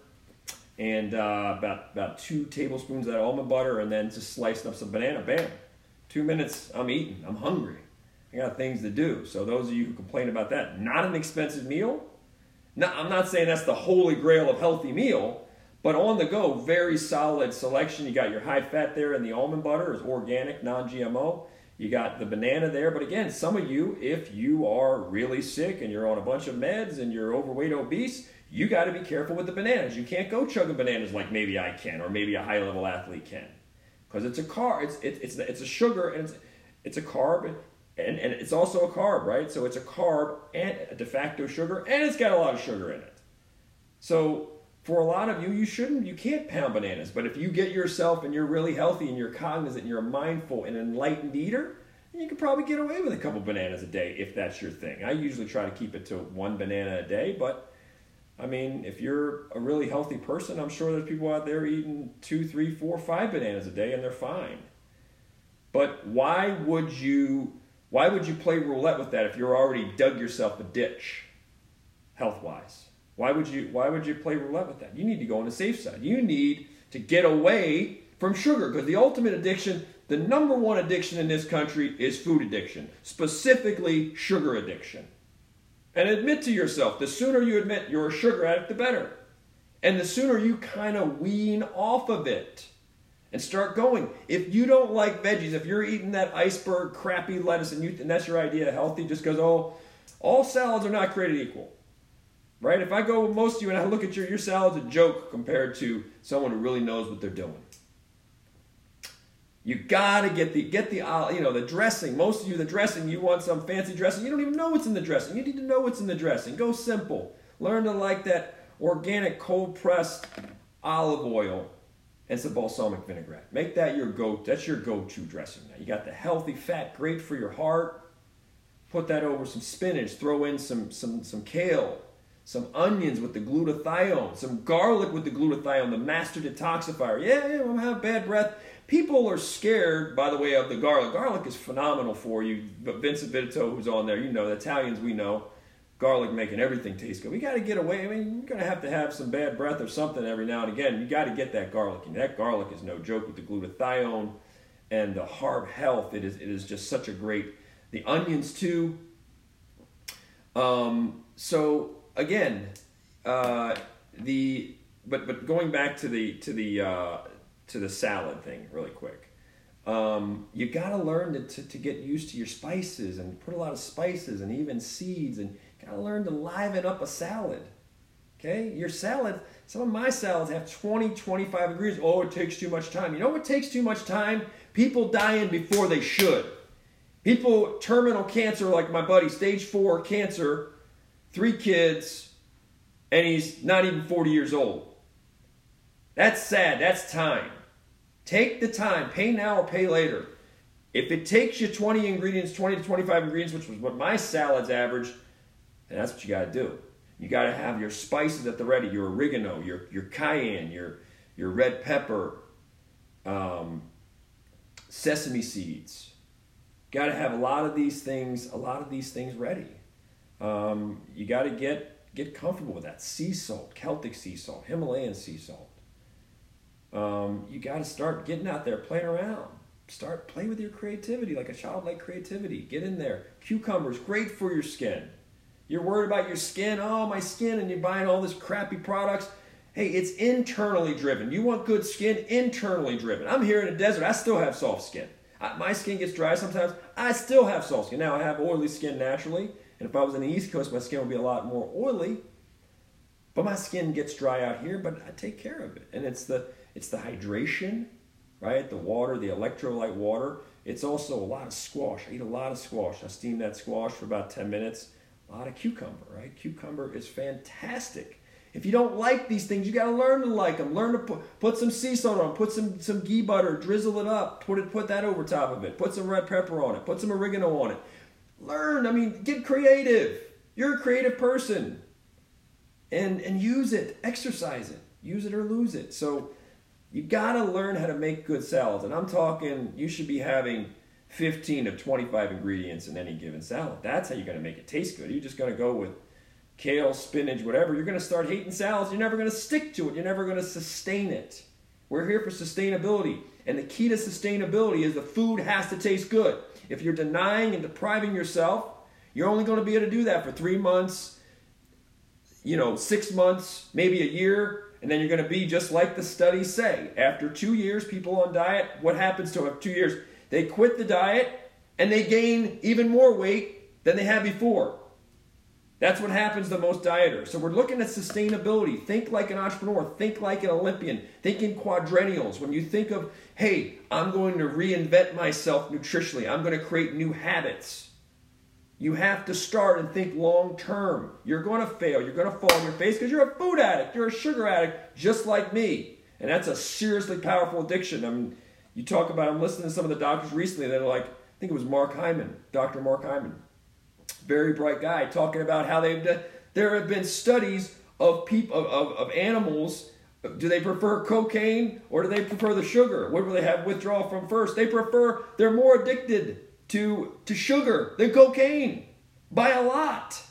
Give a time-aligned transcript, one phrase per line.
[0.79, 4.75] and uh, about, about two tablespoons of that almond butter, and then just slicing up
[4.75, 5.21] some banana.
[5.21, 5.51] Bam.
[6.07, 7.23] Two minutes, I'm eating.
[7.27, 7.77] I'm hungry.
[8.33, 9.25] I got things to do.
[9.25, 12.05] So those of you who complain about that, not an expensive meal.
[12.75, 15.45] No, I'm not saying that's the holy grail of healthy meal,
[15.83, 18.05] but on the go, very solid selection.
[18.05, 21.47] You got your high fat there, and the almond butter is organic, non-GMO.
[21.77, 25.81] You got the banana there, but again, some of you, if you are really sick
[25.81, 28.99] and you're on a bunch of meds and you're overweight, obese, you got to be
[28.99, 29.97] careful with the bananas.
[29.97, 33.47] You can't go chugging bananas like maybe I can or maybe a high-level athlete can,
[34.07, 34.83] because it's a carb.
[34.83, 36.37] It's it's it's it's a sugar and it's
[36.83, 37.55] it's a carb
[38.07, 39.51] and, and it's also a carb, right?
[39.51, 42.61] So it's a carb and a de facto sugar, and it's got a lot of
[42.61, 43.13] sugar in it.
[43.99, 44.51] So
[44.83, 47.11] for a lot of you, you shouldn't, you can't pound bananas.
[47.11, 50.03] But if you get yourself and you're really healthy and you're cognizant and you're a
[50.03, 51.77] mindful and enlightened eater,
[52.13, 55.03] you can probably get away with a couple bananas a day if that's your thing.
[55.03, 57.73] I usually try to keep it to one banana a day, but
[58.39, 62.11] I mean, if you're a really healthy person, I'm sure there's people out there eating
[62.21, 64.57] two, three, four, five bananas a day and they're fine.
[65.71, 67.53] But why would you
[67.91, 71.25] why would you play roulette with that if you're already dug yourself a ditch
[72.15, 72.85] health wise?
[73.17, 74.97] Why would you why would you play roulette with that?
[74.97, 76.01] You need to go on the safe side.
[76.01, 81.19] You need to get away from sugar because the ultimate addiction, the number one addiction
[81.19, 85.07] in this country is food addiction, specifically sugar addiction.
[85.93, 89.11] And admit to yourself, the sooner you admit you're a sugar addict, the better.
[89.83, 92.67] And the sooner you kind of wean off of it
[93.31, 94.09] and start going.
[94.27, 98.09] If you don't like veggies, if you're eating that iceberg crappy lettuce and, you, and
[98.09, 99.73] that's your idea of healthy, just because, oh,
[100.19, 101.71] all salads are not created equal.
[102.59, 102.81] Right?
[102.81, 104.87] If I go with most of you and I look at your, your salad's a
[104.87, 107.55] joke compared to someone who really knows what they're doing.
[109.63, 112.17] You gotta get the get the uh, you know the dressing.
[112.17, 114.25] Most of you, the dressing, you want some fancy dressing.
[114.25, 115.37] You don't even know what's in the dressing.
[115.37, 116.55] You need to know what's in the dressing.
[116.55, 117.35] Go simple.
[117.59, 120.25] Learn to like that organic cold pressed
[120.83, 121.69] olive oil
[122.31, 123.51] and some balsamic vinaigrette.
[123.51, 124.37] Make that your go.
[124.37, 125.63] That's your go-to dressing.
[125.69, 128.09] Now you got the healthy fat, great for your heart.
[128.89, 130.13] Put that over some spinach.
[130.13, 132.01] Throw in some some some kale,
[132.45, 137.21] some onions with the glutathione, some garlic with the glutathione, the master detoxifier.
[137.21, 138.55] Yeah, yeah, I'm have bad breath.
[138.87, 141.11] People are scared, by the way, of the garlic.
[141.11, 142.63] Garlic is phenomenal for you.
[142.81, 145.47] But Vincent Vitito, who's on there, you know, the Italians we know
[146.01, 147.31] garlic making everything taste good.
[147.31, 148.03] We got to get away.
[148.03, 150.63] I mean, you're going to have to have some bad breath or something every now
[150.63, 150.99] and again.
[150.99, 152.01] You got to get that garlic.
[152.07, 154.33] And that garlic is no joke with the glutathione
[154.89, 156.15] and the heart health.
[156.15, 157.53] It is, it is just such a great.
[157.91, 158.97] The onions too.
[160.55, 162.69] Um, so again,
[163.23, 163.75] uh,
[164.17, 167.17] the but but going back to the to the uh,
[167.67, 169.27] to the salad thing really quick.
[169.85, 173.57] Um, you got to learn to, to get used to your spices and put a
[173.57, 177.63] lot of spices and even seeds and Gotta learn to liven up a salad.
[178.39, 178.71] Okay?
[178.73, 181.99] Your salad, some of my salads have 20, 25 degrees.
[182.01, 183.13] Oh, it takes too much time.
[183.13, 184.43] You know what takes too much time?
[184.73, 186.45] People dying before they should.
[187.23, 190.71] People, terminal cancer, like my buddy, stage four cancer,
[191.31, 192.33] three kids,
[193.11, 194.95] and he's not even 40 years old.
[196.15, 196.79] That's sad.
[196.79, 197.51] That's time.
[198.25, 199.09] Take the time.
[199.09, 200.29] Pay now or pay later.
[200.93, 204.69] If it takes you 20 ingredients, 20 to 25 ingredients, which was what my salads
[204.69, 205.13] averaged,
[205.91, 206.79] and that's what you got to do.
[207.19, 210.99] You got to have your spices at the ready, your oregano, your, your cayenne, your,
[211.35, 212.39] your red pepper,
[213.25, 213.83] um,
[214.89, 216.13] sesame seeds.
[216.91, 219.67] Got to have a lot of these things, a lot of these things ready.
[220.39, 223.01] Um, you got to get get comfortable with that.
[223.01, 225.69] Sea salt, Celtic sea salt, Himalayan sea salt.
[226.91, 229.47] Um, you got to start getting out there, playing around.
[229.87, 232.61] Start play with your creativity, like a childlike creativity.
[232.61, 233.27] Get in there.
[233.41, 235.09] Cucumbers, great for your skin.
[235.71, 236.81] You're worried about your skin.
[236.81, 239.29] Oh, my skin, and you're buying all this crappy products.
[239.71, 241.31] Hey, it's internally driven.
[241.31, 243.25] You want good skin, internally driven.
[243.25, 244.03] I'm here in the desert.
[244.03, 245.07] I still have soft skin.
[245.39, 246.73] I, my skin gets dry sometimes.
[246.97, 247.99] I still have soft skin.
[247.99, 250.79] Now I have oily skin naturally, and if I was in the East Coast, my
[250.79, 252.17] skin would be a lot more oily.
[253.33, 255.87] But my skin gets dry out here, but I take care of it.
[255.93, 257.85] And it's the it's the hydration,
[258.41, 258.69] right?
[258.69, 260.39] The water, the electrolyte water.
[260.65, 262.01] It's also a lot of squash.
[262.09, 263.05] I eat a lot of squash.
[263.05, 264.89] I steam that squash for about 10 minutes
[265.31, 266.35] a lot of cucumber, right?
[266.35, 268.21] Cucumber is fantastic.
[268.53, 270.73] If you don't like these things, you got to learn to like them.
[270.73, 274.07] Learn to put, put some sea salt on, put some some ghee butter, drizzle it
[274.07, 275.77] up, put it put that over top of it.
[275.77, 277.77] Put some red pepper on it, put some oregano on it.
[278.41, 278.85] Learn.
[278.85, 280.19] I mean, get creative.
[280.55, 281.81] You're a creative person.
[282.91, 283.97] And and use it.
[284.03, 284.79] Exercise it.
[285.01, 285.93] Use it or lose it.
[285.93, 286.31] So
[286.91, 288.83] you got to learn how to make good salads.
[288.83, 290.73] And I'm talking you should be having
[291.11, 293.79] 15 to 25 ingredients in any given salad.
[293.81, 295.11] That's how you're going to make it taste good.
[295.11, 295.91] You're just going to go with
[296.57, 298.91] kale, spinach, whatever, you're going to start hating salads.
[298.91, 299.95] You're never going to stick to it.
[299.95, 301.43] You're never going to sustain it.
[301.89, 303.19] We're here for sustainability.
[303.45, 306.39] And the key to sustainability is the food has to taste good.
[306.69, 308.69] If you're denying and depriving yourself,
[309.13, 311.19] you're only going to be able to do that for three months,
[312.43, 315.95] you know, six months, maybe a year, and then you're going to be just like
[315.95, 316.91] the studies say.
[316.95, 319.57] After two years, people on diet, what happens to them?
[319.59, 324.23] Two years, they quit the diet and they gain even more weight than they had
[324.23, 324.79] before.
[325.79, 327.29] That's what happens to most dieters.
[327.29, 328.85] So we're looking at sustainability.
[328.85, 329.91] Think like an entrepreneur.
[329.97, 331.01] Think like an Olympian.
[331.23, 332.39] Think in quadrennials.
[332.39, 336.93] When you think of, hey, I'm going to reinvent myself nutritionally, I'm going to create
[336.93, 337.89] new habits.
[338.77, 341.13] You have to start and think long term.
[341.23, 341.99] You're going to fail.
[341.99, 343.95] You're going to fall on your face because you're a food addict.
[343.95, 345.97] You're a sugar addict, just like me.
[346.19, 348.05] And that's a seriously powerful addiction.
[348.05, 348.37] I mean,
[348.73, 351.39] you talk about, I'm listening to some of the doctors recently that are like, I
[351.39, 352.81] think it was Mark Hyman, Dr.
[352.81, 353.41] Mark Hyman
[354.25, 356.19] very bright guy, talking about how they've done,
[356.53, 359.89] there have been studies of people of, of, of animals.
[360.37, 363.09] Do they prefer cocaine or do they prefer the sugar?
[363.09, 364.55] What will they have withdrawal from first?
[364.55, 368.85] They prefer they're more addicted to to sugar than cocaine
[369.31, 370.21] by a lot.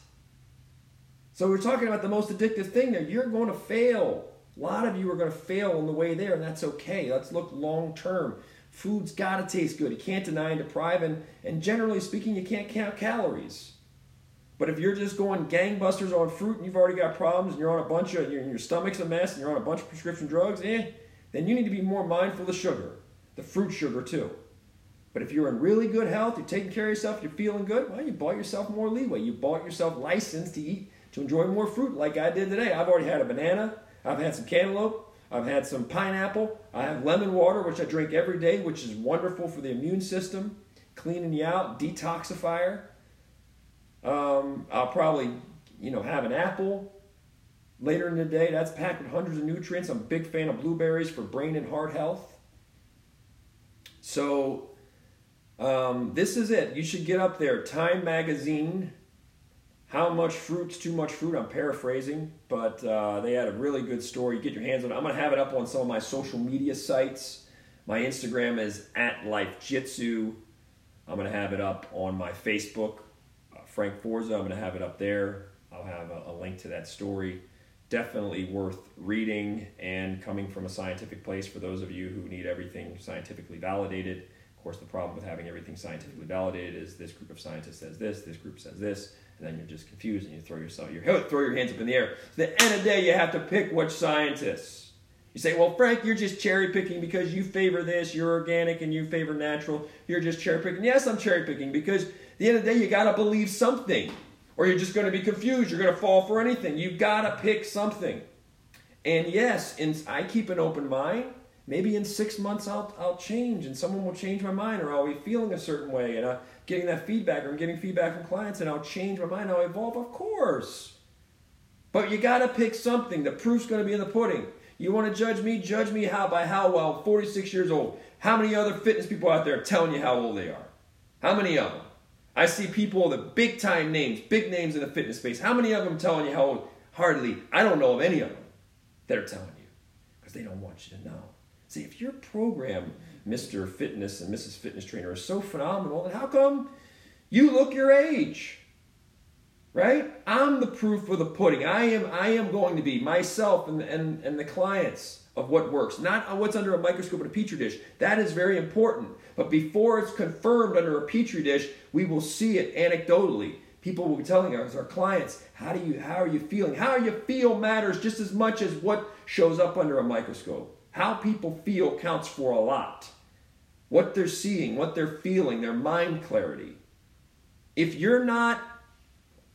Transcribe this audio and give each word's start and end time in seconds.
So 1.33 1.49
we're 1.49 1.59
talking 1.59 1.89
about 1.89 2.03
the 2.03 2.09
most 2.09 2.29
addictive 2.29 2.71
thing 2.71 2.93
there. 2.93 3.03
You're 3.03 3.27
going 3.27 3.49
to 3.49 3.55
fail. 3.55 4.27
A 4.61 4.63
lot 4.63 4.87
of 4.87 4.97
you 4.97 5.11
are 5.11 5.17
going 5.17 5.31
to 5.31 5.37
fail 5.37 5.73
on 5.73 5.87
the 5.87 5.93
way 5.93 6.13
there, 6.15 6.35
and 6.35 6.43
that's 6.43 6.63
okay. 6.63 7.11
Let's 7.11 7.33
look 7.33 7.51
long 7.53 7.95
term. 7.95 8.37
Food's 8.71 9.13
got 9.13 9.49
to 9.49 9.59
taste 9.59 9.79
good. 9.79 9.91
You 9.91 9.97
can't 9.97 10.25
deny 10.25 10.51
and 10.51 10.59
deprive, 10.59 11.03
and, 11.03 11.23
and 11.45 11.63
generally 11.63 11.99
speaking, 11.99 12.37
you 12.37 12.43
can't 12.43 12.69
count 12.69 12.97
calories. 12.99 13.73
But 14.59 14.69
if 14.69 14.79
you're 14.79 14.95
just 14.95 15.17
going 15.17 15.47
gangbusters 15.47 16.13
on 16.13 16.29
fruit 16.29 16.59
and 16.59 16.67
you've 16.67 16.77
already 16.77 16.99
got 16.99 17.15
problems 17.15 17.55
and 17.55 17.61
you're 17.61 17.71
on 17.71 17.85
a 17.85 17.89
bunch 17.89 18.15
of, 18.15 18.31
your, 18.31 18.43
your 18.43 18.59
stomach's 18.59 19.01
a 19.01 19.07
mess 19.07 19.33
and 19.33 19.41
you're 19.41 19.51
on 19.51 19.57
a 19.57 19.65
bunch 19.65 19.81
of 19.81 19.89
prescription 19.89 20.27
drugs, 20.27 20.61
eh, 20.63 20.91
then 21.33 21.49
you 21.49 21.55
need 21.55 21.65
to 21.65 21.71
be 21.71 21.81
more 21.81 22.07
mindful 22.07 22.43
of 22.43 22.47
the 22.47 22.53
sugar, 22.53 22.97
the 23.37 23.43
fruit 23.43 23.71
sugar 23.71 24.03
too. 24.03 24.31
But 25.15 25.23
if 25.23 25.33
you're 25.33 25.49
in 25.49 25.61
really 25.61 25.89
good 25.89 26.09
health, 26.09 26.37
you're 26.37 26.47
taking 26.47 26.71
care 26.71 26.85
of 26.85 26.91
yourself, 26.91 27.23
you're 27.23 27.33
feeling 27.33 27.65
good, 27.65 27.91
well, 27.91 28.03
you 28.03 28.13
bought 28.13 28.37
yourself 28.37 28.69
more 28.69 28.91
leeway. 28.91 29.21
You 29.21 29.33
bought 29.33 29.65
yourself 29.65 29.97
license 29.97 30.53
to 30.53 30.61
eat, 30.61 30.93
to 31.13 31.23
enjoy 31.23 31.47
more 31.47 31.67
fruit 31.67 31.97
like 31.97 32.19
I 32.19 32.29
did 32.29 32.51
today. 32.51 32.75
I've 32.75 32.89
already 32.89 33.09
had 33.09 33.23
a 33.23 33.25
banana, 33.25 33.75
I've 34.05 34.19
had 34.19 34.35
some 34.35 34.45
cantaloupe, 34.45 35.15
I've 35.31 35.47
had 35.47 35.67
some 35.67 35.85
pineapple, 35.85 36.59
I 36.75 36.83
have 36.83 37.05
lemon 37.05 37.35
water, 37.35 37.63
which 37.63 37.81
I 37.81 37.85
drink 37.85 38.13
every 38.13 38.39
day, 38.39 38.61
which 38.61 38.85
is 38.85 38.95
wonderful 38.95 39.49
for 39.49 39.61
the 39.61 39.71
immune 39.71 40.01
system, 40.01 40.57
cleaning 40.95 41.33
you 41.33 41.45
out, 41.45 41.79
detoxifier. 41.79 42.83
Um, 44.03 44.67
I'll 44.73 44.89
probably, 44.89 45.31
you 45.81 45.91
know, 45.91 46.03
have 46.03 46.25
an 46.25 46.33
apple 46.33 46.93
later 47.81 48.09
in 48.09 48.17
the 48.17 48.25
day. 48.25 48.51
That's 48.51 48.73
packed 48.73 49.03
with 49.03 49.11
hundreds 49.11 49.39
of 49.39 49.45
nutrients. 49.45 49.89
I'm 49.89 49.99
a 49.99 50.01
big 50.01 50.27
fan 50.27 50.49
of 50.49 50.61
blueberries 50.61 51.11
for 51.11 51.23
brain 51.23 51.57
and 51.57 51.69
heart 51.69 51.93
health. 51.93 52.35
So 54.01 54.71
um, 55.59 56.13
this 56.15 56.37
is 56.37 56.51
it. 56.51 56.75
You 56.77 56.83
should 56.83 57.05
get 57.05 57.21
up 57.21 57.39
there. 57.39 57.63
Time 57.63 58.05
Magazine. 58.05 58.93
How 59.91 60.09
much 60.09 60.35
fruit's 60.35 60.79
too 60.79 60.93
much 60.93 61.11
fruit? 61.11 61.37
I'm 61.37 61.49
paraphrasing, 61.49 62.31
but 62.49 62.83
uh, 62.85 63.21
they 63.23 63.33
had 63.33 63.49
a 63.49 63.53
really 63.53 63.83
good 63.83 64.01
story. 64.01 64.39
Get 64.39 64.53
your 64.53 64.63
hands 64.63 64.85
on 64.85 64.93
it. 64.93 64.95
I'm 64.95 65.03
going 65.03 65.17
to 65.17 65.21
have 65.21 65.33
it 65.33 65.39
up 65.41 65.53
on 65.53 65.67
some 65.67 65.81
of 65.81 65.89
my 65.89 65.99
social 65.99 66.39
media 66.39 66.77
sites. 66.77 67.47
My 67.87 67.99
Instagram 67.99 68.61
is 68.61 68.87
at 68.95 69.23
LifeJitsu. 69.25 70.33
I'm 71.09 71.17
going 71.17 71.27
to 71.27 71.37
have 71.37 71.53
it 71.53 71.61
up 71.61 71.87
on 71.93 72.17
my 72.17 72.31
Facebook 72.31 73.01
Frank 73.67 74.01
Forza. 74.01 74.35
I'm 74.35 74.43
going 74.43 74.51
to 74.51 74.57
have 74.57 74.77
it 74.77 74.83
up 74.83 74.97
there. 74.97 75.47
I'll 75.73 75.83
have 75.83 76.11
a, 76.11 76.23
a, 76.31 76.35
link 76.35 76.59
to 76.59 76.69
that 76.69 76.87
story. 76.87 77.43
Definitely 77.89 78.45
worth 78.45 78.79
reading 78.97 79.67
and 79.81 80.23
coming 80.23 80.47
from 80.47 80.67
a 80.67 80.69
scientific 80.69 81.25
place 81.25 81.49
for 81.49 81.59
those 81.59 81.83
of 81.83 81.91
you 81.91 82.11
who 82.11 82.29
need 82.29 82.47
everything 82.47 82.97
scientifically 83.01 83.59
validated. 83.59 84.29
Of 84.57 84.63
course, 84.63 84.77
the 84.77 84.87
problem 84.87 85.17
with 85.17 85.25
having 85.25 85.49
everything 85.49 85.75
scientifically 85.75 86.27
validated 86.27 86.81
is 86.81 86.97
this 86.97 87.11
group 87.11 87.31
of 87.31 87.41
scientists 87.41 87.81
says 87.81 87.99
this, 87.99 88.23
this 88.23 88.37
group 88.37 88.61
says 88.61 88.79
this, 88.79 89.15
and 89.41 89.49
then 89.49 89.59
you're 89.59 89.67
just 89.67 89.89
confused 89.89 90.27
and 90.27 90.35
you 90.35 90.41
throw 90.43 90.59
yourself 90.59 90.91
your 90.93 91.03
throw 91.23 91.41
your 91.41 91.55
hands 91.55 91.73
up 91.73 91.81
in 91.81 91.87
the 91.87 91.95
air. 91.95 92.17
So 92.37 92.43
at 92.43 92.57
the 92.59 92.63
end 92.63 92.75
of 92.75 92.85
the 92.85 92.91
day, 92.91 93.07
you 93.07 93.15
have 93.15 93.33
to 93.33 93.41
pick 93.41 93.73
which 93.73 93.91
scientists. 93.91 94.93
You 95.33 95.41
say, 95.41 95.57
well, 95.57 95.75
Frank, 95.75 96.05
you're 96.05 96.17
just 96.17 96.41
cherry 96.41 96.69
picking 96.69 97.01
because 97.01 97.33
you 97.33 97.45
favor 97.45 97.83
this, 97.83 98.15
you're 98.15 98.31
organic 98.31 98.83
and 98.83 98.93
you 98.93 99.07
favor 99.09 99.33
natural. 99.33 99.89
You're 100.09 100.21
just 100.21 100.41
cherry 100.41 100.63
picking. 100.63 100.85
Yes, 100.85 101.07
I'm 101.07 101.17
cherry 101.17 101.45
picking 101.47 101.73
because 101.73 102.05
at 102.05 102.13
the 102.39 102.49
end 102.49 102.59
of 102.59 102.65
the 102.65 102.73
day, 102.73 102.79
you 102.79 102.89
got 102.89 103.05
to 103.05 103.13
believe 103.13 103.49
something, 103.49 104.13
or 104.57 104.67
you're 104.67 104.79
just 104.79 104.93
going 104.93 105.07
to 105.07 105.13
be 105.13 105.21
confused. 105.21 105.71
You're 105.71 105.81
going 105.81 105.95
to 105.95 106.01
fall 106.01 106.27
for 106.27 106.41
anything. 106.41 106.77
You 106.77 106.91
got 106.91 107.23
to 107.23 107.41
pick 107.41 107.65
something. 107.65 108.21
And 109.05 109.29
yes, 109.29 109.79
in, 109.79 109.97
I 110.07 110.25
keep 110.25 110.51
an 110.51 110.59
open 110.59 110.89
mind. 110.89 111.27
Maybe 111.71 111.95
in 111.95 112.05
six 112.05 112.37
months 112.37 112.67
I'll, 112.67 112.93
I'll 112.99 113.17
change 113.17 113.65
and 113.65 113.79
someone 113.79 114.05
will 114.05 114.13
change 114.13 114.43
my 114.43 114.51
mind 114.51 114.83
or 114.83 114.93
I'll 114.93 115.07
be 115.07 115.15
feeling 115.15 115.53
a 115.53 115.59
certain 115.59 115.93
way 115.93 116.17
and 116.17 116.27
I'm 116.27 116.39
getting 116.67 116.87
that 116.87 117.07
feedback 117.07 117.45
or 117.45 117.51
I'm 117.51 117.57
getting 117.57 117.79
feedback 117.79 118.17
from 118.17 118.27
clients 118.27 118.61
and 118.61 118.69
I'll 118.69 118.81
change 118.81 119.21
my 119.21 119.27
mind. 119.27 119.53
I'll 119.53 119.61
evolve, 119.61 119.97
of 119.97 120.11
course. 120.11 120.95
But 121.93 122.11
you 122.11 122.19
got 122.19 122.39
to 122.39 122.49
pick 122.49 122.75
something. 122.75 123.23
The 123.23 123.31
proof's 123.31 123.67
to 123.67 123.85
be 123.85 123.93
in 123.93 124.01
the 124.01 124.07
pudding. 124.07 124.49
You 124.79 124.91
want 124.91 125.15
to 125.15 125.17
judge 125.17 125.45
me? 125.45 125.61
Judge 125.61 125.93
me 125.93 126.07
how 126.07 126.27
by 126.27 126.45
how 126.45 126.73
well, 126.73 127.05
46 127.05 127.55
years 127.55 127.71
old. 127.71 128.01
How 128.19 128.37
many 128.37 128.53
other 128.57 128.75
fitness 128.75 129.07
people 129.07 129.31
out 129.31 129.45
there 129.45 129.61
are 129.61 129.63
telling 129.63 129.93
you 129.93 130.03
how 130.03 130.15
old 130.15 130.39
they 130.39 130.49
are? 130.49 130.67
How 131.23 131.37
many 131.37 131.57
of 131.57 131.71
them? 131.71 131.83
I 132.35 132.47
see 132.47 132.67
people 132.67 133.09
the 133.11 133.19
big 133.19 133.61
time 133.61 133.93
names, 133.93 134.19
big 134.29 134.51
names 134.51 134.75
in 134.75 134.81
the 134.81 134.89
fitness 134.89 135.19
space. 135.19 135.39
How 135.39 135.55
many 135.55 135.71
of 135.71 135.85
them 135.85 135.99
telling 135.99 136.27
you 136.27 136.35
how 136.35 136.43
old? 136.43 136.69
Hardly. 136.95 137.37
I 137.53 137.63
don't 137.63 137.79
know 137.79 137.95
of 137.95 138.01
any 138.01 138.19
of 138.23 138.31
them 138.31 138.45
that 139.07 139.19
are 139.19 139.29
telling 139.29 139.55
you 139.57 139.67
because 140.21 140.33
they 140.33 140.43
don't 140.43 140.61
want 140.61 140.91
you 140.91 140.97
to 140.97 141.05
know. 141.05 141.30
See, 141.71 141.85
if 141.85 142.01
your 142.01 142.11
program, 142.11 142.95
Mr. 143.25 143.73
Fitness 143.73 144.21
and 144.21 144.35
Mrs. 144.35 144.57
Fitness 144.57 144.85
Trainer, 144.85 145.13
is 145.13 145.25
so 145.25 145.41
phenomenal, 145.41 146.03
then 146.03 146.13
how 146.13 146.27
come 146.27 146.69
you 147.29 147.53
look 147.53 147.73
your 147.73 147.93
age? 147.93 148.59
Right? 149.73 150.11
I'm 150.27 150.59
the 150.59 150.67
proof 150.67 151.09
of 151.09 151.21
the 151.21 151.27
pudding. 151.27 151.65
I 151.65 151.85
am 151.85 152.11
I 152.11 152.31
am 152.31 152.51
going 152.51 152.75
to 152.75 152.83
be 152.83 152.99
myself 152.99 153.69
and, 153.69 153.83
and, 153.83 154.25
and 154.25 154.37
the 154.37 154.45
clients 154.45 155.23
of 155.37 155.49
what 155.49 155.71
works, 155.71 156.01
not 156.01 156.37
what's 156.39 156.57
under 156.57 156.75
a 156.75 156.79
microscope 156.79 157.21
in 157.21 157.27
a 157.27 157.31
petri 157.31 157.57
dish. 157.57 157.79
That 158.01 158.19
is 158.19 158.33
very 158.33 158.59
important. 158.59 159.11
But 159.37 159.49
before 159.49 160.01
it's 160.01 160.13
confirmed 160.13 160.77
under 160.77 160.99
a 160.99 161.07
petri 161.07 161.45
dish, 161.45 161.69
we 161.93 162.05
will 162.05 162.21
see 162.21 162.59
it 162.59 162.75
anecdotally. 162.75 163.59
People 163.81 164.09
will 164.09 164.17
be 164.17 164.25
telling 164.25 164.57
us, 164.57 164.75
our 164.75 164.83
clients, 164.83 165.45
how 165.55 165.73
do 165.73 165.87
you 165.87 166.01
how 166.01 166.17
are 166.17 166.27
you 166.27 166.41
feeling? 166.41 166.75
How 166.75 166.97
you 166.97 167.13
feel 167.13 167.57
matters 167.57 168.01
just 168.01 168.19
as 168.19 168.33
much 168.33 168.61
as 168.61 168.75
what 168.75 169.09
shows 169.25 169.61
up 169.61 169.77
under 169.77 170.01
a 170.01 170.03
microscope. 170.03 170.79
How 170.93 171.15
people 171.15 171.61
feel 171.65 171.99
counts 171.99 172.29
for 172.29 172.53
a 172.53 172.61
lot. 172.61 173.09
What 173.89 174.15
they're 174.15 174.29
seeing, 174.29 174.77
what 174.77 174.95
they're 174.95 175.19
feeling, 175.19 175.61
their 175.61 175.73
mind 175.73 176.25
clarity. 176.25 176.75
If 177.77 177.95
you're 177.95 178.25
not 178.25 178.61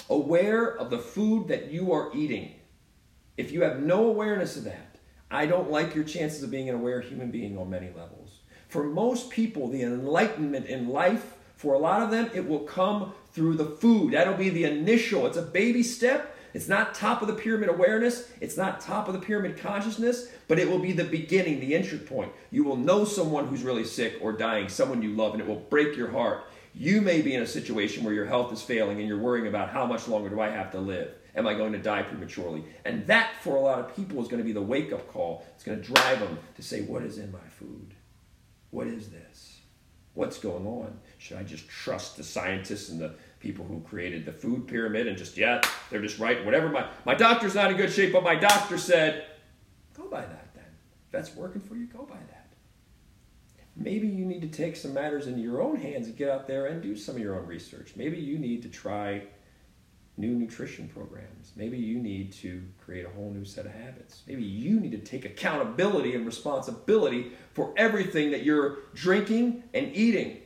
aware 0.09 0.77
of 0.77 0.89
the 0.89 0.99
food 0.99 1.47
that 1.47 1.71
you 1.71 1.91
are 1.91 2.11
eating, 2.13 2.55
if 3.37 3.51
you 3.51 3.63
have 3.63 3.81
no 3.81 4.07
awareness 4.07 4.55
of 4.55 4.63
that, 4.65 4.97
I 5.29 5.45
don't 5.45 5.71
like 5.71 5.95
your 5.95 6.03
chances 6.03 6.43
of 6.43 6.51
being 6.51 6.69
an 6.69 6.75
aware 6.75 7.01
human 7.01 7.31
being 7.31 7.57
on 7.57 7.69
many 7.69 7.87
levels. 7.87 8.39
For 8.67 8.83
most 8.83 9.29
people, 9.29 9.67
the 9.67 9.83
enlightenment 9.83 10.67
in 10.67 10.89
life, 10.89 11.33
for 11.55 11.73
a 11.73 11.79
lot 11.79 12.01
of 12.01 12.11
them, 12.11 12.29
it 12.33 12.47
will 12.47 12.59
come 12.59 13.13
through 13.31 13.55
the 13.55 13.65
food. 13.65 14.13
That'll 14.13 14.35
be 14.35 14.49
the 14.49 14.65
initial, 14.65 15.25
it's 15.27 15.37
a 15.37 15.41
baby 15.41 15.83
step. 15.83 16.34
It's 16.55 16.69
not 16.69 16.95
top 16.95 17.21
of 17.21 17.27
the 17.27 17.33
pyramid 17.33 17.67
awareness, 17.67 18.31
it's 18.39 18.55
not 18.55 18.79
top 18.79 19.09
of 19.09 19.13
the 19.13 19.19
pyramid 19.19 19.57
consciousness, 19.57 20.29
but 20.47 20.57
it 20.57 20.69
will 20.69 20.79
be 20.79 20.93
the 20.93 21.03
beginning, 21.03 21.59
the 21.59 21.75
entry 21.75 21.97
point. 21.97 22.31
You 22.49 22.63
will 22.63 22.77
know 22.77 23.03
someone 23.03 23.47
who's 23.47 23.61
really 23.61 23.83
sick 23.83 24.19
or 24.21 24.31
dying, 24.31 24.69
someone 24.69 25.01
you 25.01 25.13
love, 25.13 25.33
and 25.33 25.41
it 25.41 25.47
will 25.49 25.57
break 25.57 25.97
your 25.97 26.11
heart. 26.11 26.45
You 26.73 27.01
may 27.01 27.21
be 27.21 27.33
in 27.33 27.41
a 27.41 27.45
situation 27.45 28.05
where 28.05 28.13
your 28.13 28.25
health 28.25 28.53
is 28.53 28.61
failing 28.61 28.99
and 28.99 29.07
you're 29.09 29.19
worrying 29.19 29.47
about 29.47 29.67
how 29.67 29.85
much 29.85 30.07
longer 30.07 30.29
do 30.29 30.39
I 30.39 30.49
have 30.49 30.71
to 30.71 30.79
live? 30.79 31.13
Am 31.35 31.45
I 31.45 31.55
going 31.55 31.73
to 31.73 31.77
die 31.77 32.03
prematurely? 32.03 32.63
And 32.85 33.05
that, 33.07 33.31
for 33.41 33.57
a 33.57 33.59
lot 33.59 33.79
of 33.79 33.93
people, 33.93 34.21
is 34.21 34.29
going 34.29 34.41
to 34.41 34.47
be 34.47 34.53
the 34.53 34.61
wake 34.61 34.93
up 34.93 35.11
call. 35.11 35.45
It's 35.55 35.63
going 35.65 35.81
to 35.81 35.93
drive 35.93 36.21
them 36.21 36.39
to 36.55 36.63
say, 36.63 36.83
What 36.83 37.03
is 37.03 37.17
in 37.17 37.33
my 37.33 37.49
food? 37.59 37.93
What 38.71 38.87
is 38.87 39.09
this? 39.09 39.59
What's 40.13 40.39
going 40.39 40.65
on? 40.65 40.99
Should 41.17 41.35
I 41.35 41.43
just 41.43 41.67
trust 41.67 42.15
the 42.15 42.23
scientists 42.23 42.87
and 42.87 43.01
the 43.01 43.15
people 43.39 43.65
who 43.65 43.81
created 43.81 44.25
the 44.25 44.31
food 44.31 44.67
pyramid 44.67 45.07
and 45.07 45.17
just, 45.17 45.37
yeah, 45.37 45.61
they're 45.89 46.01
just 46.01 46.19
right. 46.19 46.43
Whatever 46.43 46.69
my, 46.69 46.87
my 47.05 47.15
doctor's 47.15 47.55
not 47.55 47.71
in 47.71 47.77
good 47.77 47.91
shape, 47.91 48.13
but 48.13 48.23
my 48.23 48.35
doctor 48.35 48.77
said, 48.77 49.25
go 49.93 50.07
by 50.07 50.21
that 50.21 50.53
then. 50.53 50.63
If 51.05 51.11
that's 51.11 51.35
working 51.35 51.61
for 51.61 51.75
you, 51.75 51.85
go 51.85 52.03
by 52.03 52.15
that. 52.15 52.45
Maybe 53.75 54.07
you 54.07 54.25
need 54.25 54.41
to 54.41 54.47
take 54.47 54.77
some 54.77 54.93
matters 54.93 55.27
into 55.27 55.41
your 55.41 55.61
own 55.61 55.75
hands 55.75 56.07
and 56.07 56.15
get 56.15 56.29
out 56.29 56.47
there 56.47 56.67
and 56.67 56.81
do 56.81 56.95
some 56.95 57.15
of 57.15 57.21
your 57.21 57.37
own 57.37 57.45
research. 57.45 57.93
Maybe 57.95 58.17
you 58.17 58.37
need 58.37 58.61
to 58.63 58.69
try 58.69 59.23
new 60.17 60.33
nutrition 60.33 60.87
programs. 60.87 61.51
Maybe 61.57 61.77
you 61.77 61.99
need 61.99 62.31
to 62.33 62.63
create 62.83 63.05
a 63.05 63.09
whole 63.09 63.31
new 63.31 63.43
set 63.43 63.65
of 63.65 63.73
habits. 63.73 64.23
Maybe 64.27 64.43
you 64.43 64.79
need 64.79 64.91
to 64.91 64.97
take 64.97 65.25
accountability 65.25 66.15
and 66.15 66.25
responsibility 66.25 67.33
for 67.51 67.73
everything 67.75 68.31
that 68.31 68.43
you're 68.43 68.77
drinking 68.93 69.63
and 69.73 69.93
eating. 69.93 70.37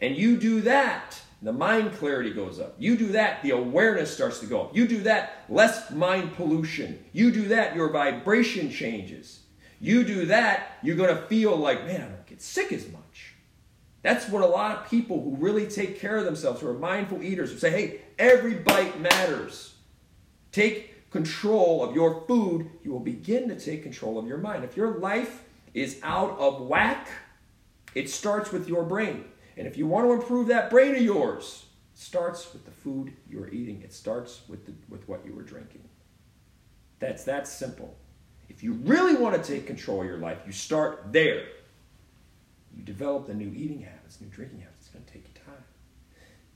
And 0.00 0.16
you 0.16 0.38
do 0.38 0.62
that, 0.62 1.20
the 1.44 1.52
mind 1.52 1.92
clarity 1.94 2.32
goes 2.32 2.58
up. 2.58 2.74
You 2.78 2.96
do 2.96 3.08
that, 3.08 3.42
the 3.42 3.50
awareness 3.50 4.12
starts 4.12 4.40
to 4.40 4.46
go 4.46 4.62
up. 4.62 4.76
You 4.76 4.88
do 4.88 5.02
that, 5.02 5.44
less 5.48 5.90
mind 5.90 6.34
pollution. 6.34 7.04
You 7.12 7.30
do 7.30 7.48
that, 7.48 7.76
your 7.76 7.90
vibration 7.90 8.70
changes. 8.70 9.40
You 9.80 10.04
do 10.04 10.26
that, 10.26 10.78
you're 10.82 10.96
going 10.96 11.14
to 11.14 11.22
feel 11.26 11.56
like, 11.56 11.86
man, 11.86 12.00
I 12.00 12.06
don't 12.06 12.26
get 12.26 12.40
sick 12.40 12.72
as 12.72 12.90
much. 12.90 13.34
That's 14.02 14.28
what 14.28 14.42
a 14.42 14.46
lot 14.46 14.76
of 14.76 14.90
people 14.90 15.22
who 15.22 15.36
really 15.36 15.66
take 15.66 15.98
care 15.98 16.16
of 16.16 16.24
themselves, 16.24 16.60
who 16.60 16.68
are 16.68 16.74
mindful 16.74 17.22
eaters, 17.22 17.52
who 17.52 17.58
say, 17.58 17.70
hey, 17.70 18.00
every 18.18 18.54
bite 18.54 19.00
matters. 19.00 19.74
Take 20.52 21.10
control 21.10 21.84
of 21.84 21.94
your 21.94 22.24
food, 22.26 22.70
you 22.82 22.90
will 22.90 23.00
begin 23.00 23.48
to 23.48 23.58
take 23.58 23.82
control 23.82 24.18
of 24.18 24.26
your 24.26 24.38
mind. 24.38 24.64
If 24.64 24.76
your 24.76 24.98
life 24.98 25.42
is 25.72 25.98
out 26.02 26.38
of 26.38 26.62
whack, 26.62 27.08
it 27.94 28.10
starts 28.10 28.50
with 28.50 28.68
your 28.68 28.84
brain. 28.84 29.24
And 29.56 29.66
if 29.66 29.76
you 29.76 29.86
want 29.86 30.06
to 30.06 30.12
improve 30.12 30.48
that 30.48 30.70
brain 30.70 30.94
of 30.94 31.02
yours, 31.02 31.66
it 31.92 31.98
starts 31.98 32.52
with 32.52 32.64
the 32.64 32.70
food 32.70 33.12
you're 33.28 33.48
eating. 33.48 33.82
It 33.82 33.92
starts 33.92 34.40
with, 34.48 34.66
the, 34.66 34.72
with 34.88 35.08
what 35.08 35.24
you 35.24 35.32
were 35.32 35.42
drinking. 35.42 35.88
That's 36.98 37.24
that 37.24 37.46
simple. 37.46 37.96
If 38.48 38.62
you 38.62 38.72
really 38.72 39.14
want 39.14 39.36
to 39.36 39.52
take 39.52 39.66
control 39.66 40.00
of 40.00 40.06
your 40.06 40.18
life, 40.18 40.38
you 40.46 40.52
start 40.52 41.12
there. 41.12 41.46
You 42.76 42.82
develop 42.82 43.26
the 43.26 43.34
new 43.34 43.52
eating 43.54 43.80
habits, 43.80 44.20
new 44.20 44.28
drinking 44.28 44.60
habits. 44.60 44.86
It's 44.86 44.88
going 44.88 45.04
to 45.04 45.12
take 45.12 45.28
you 45.28 45.34
time. 45.44 45.64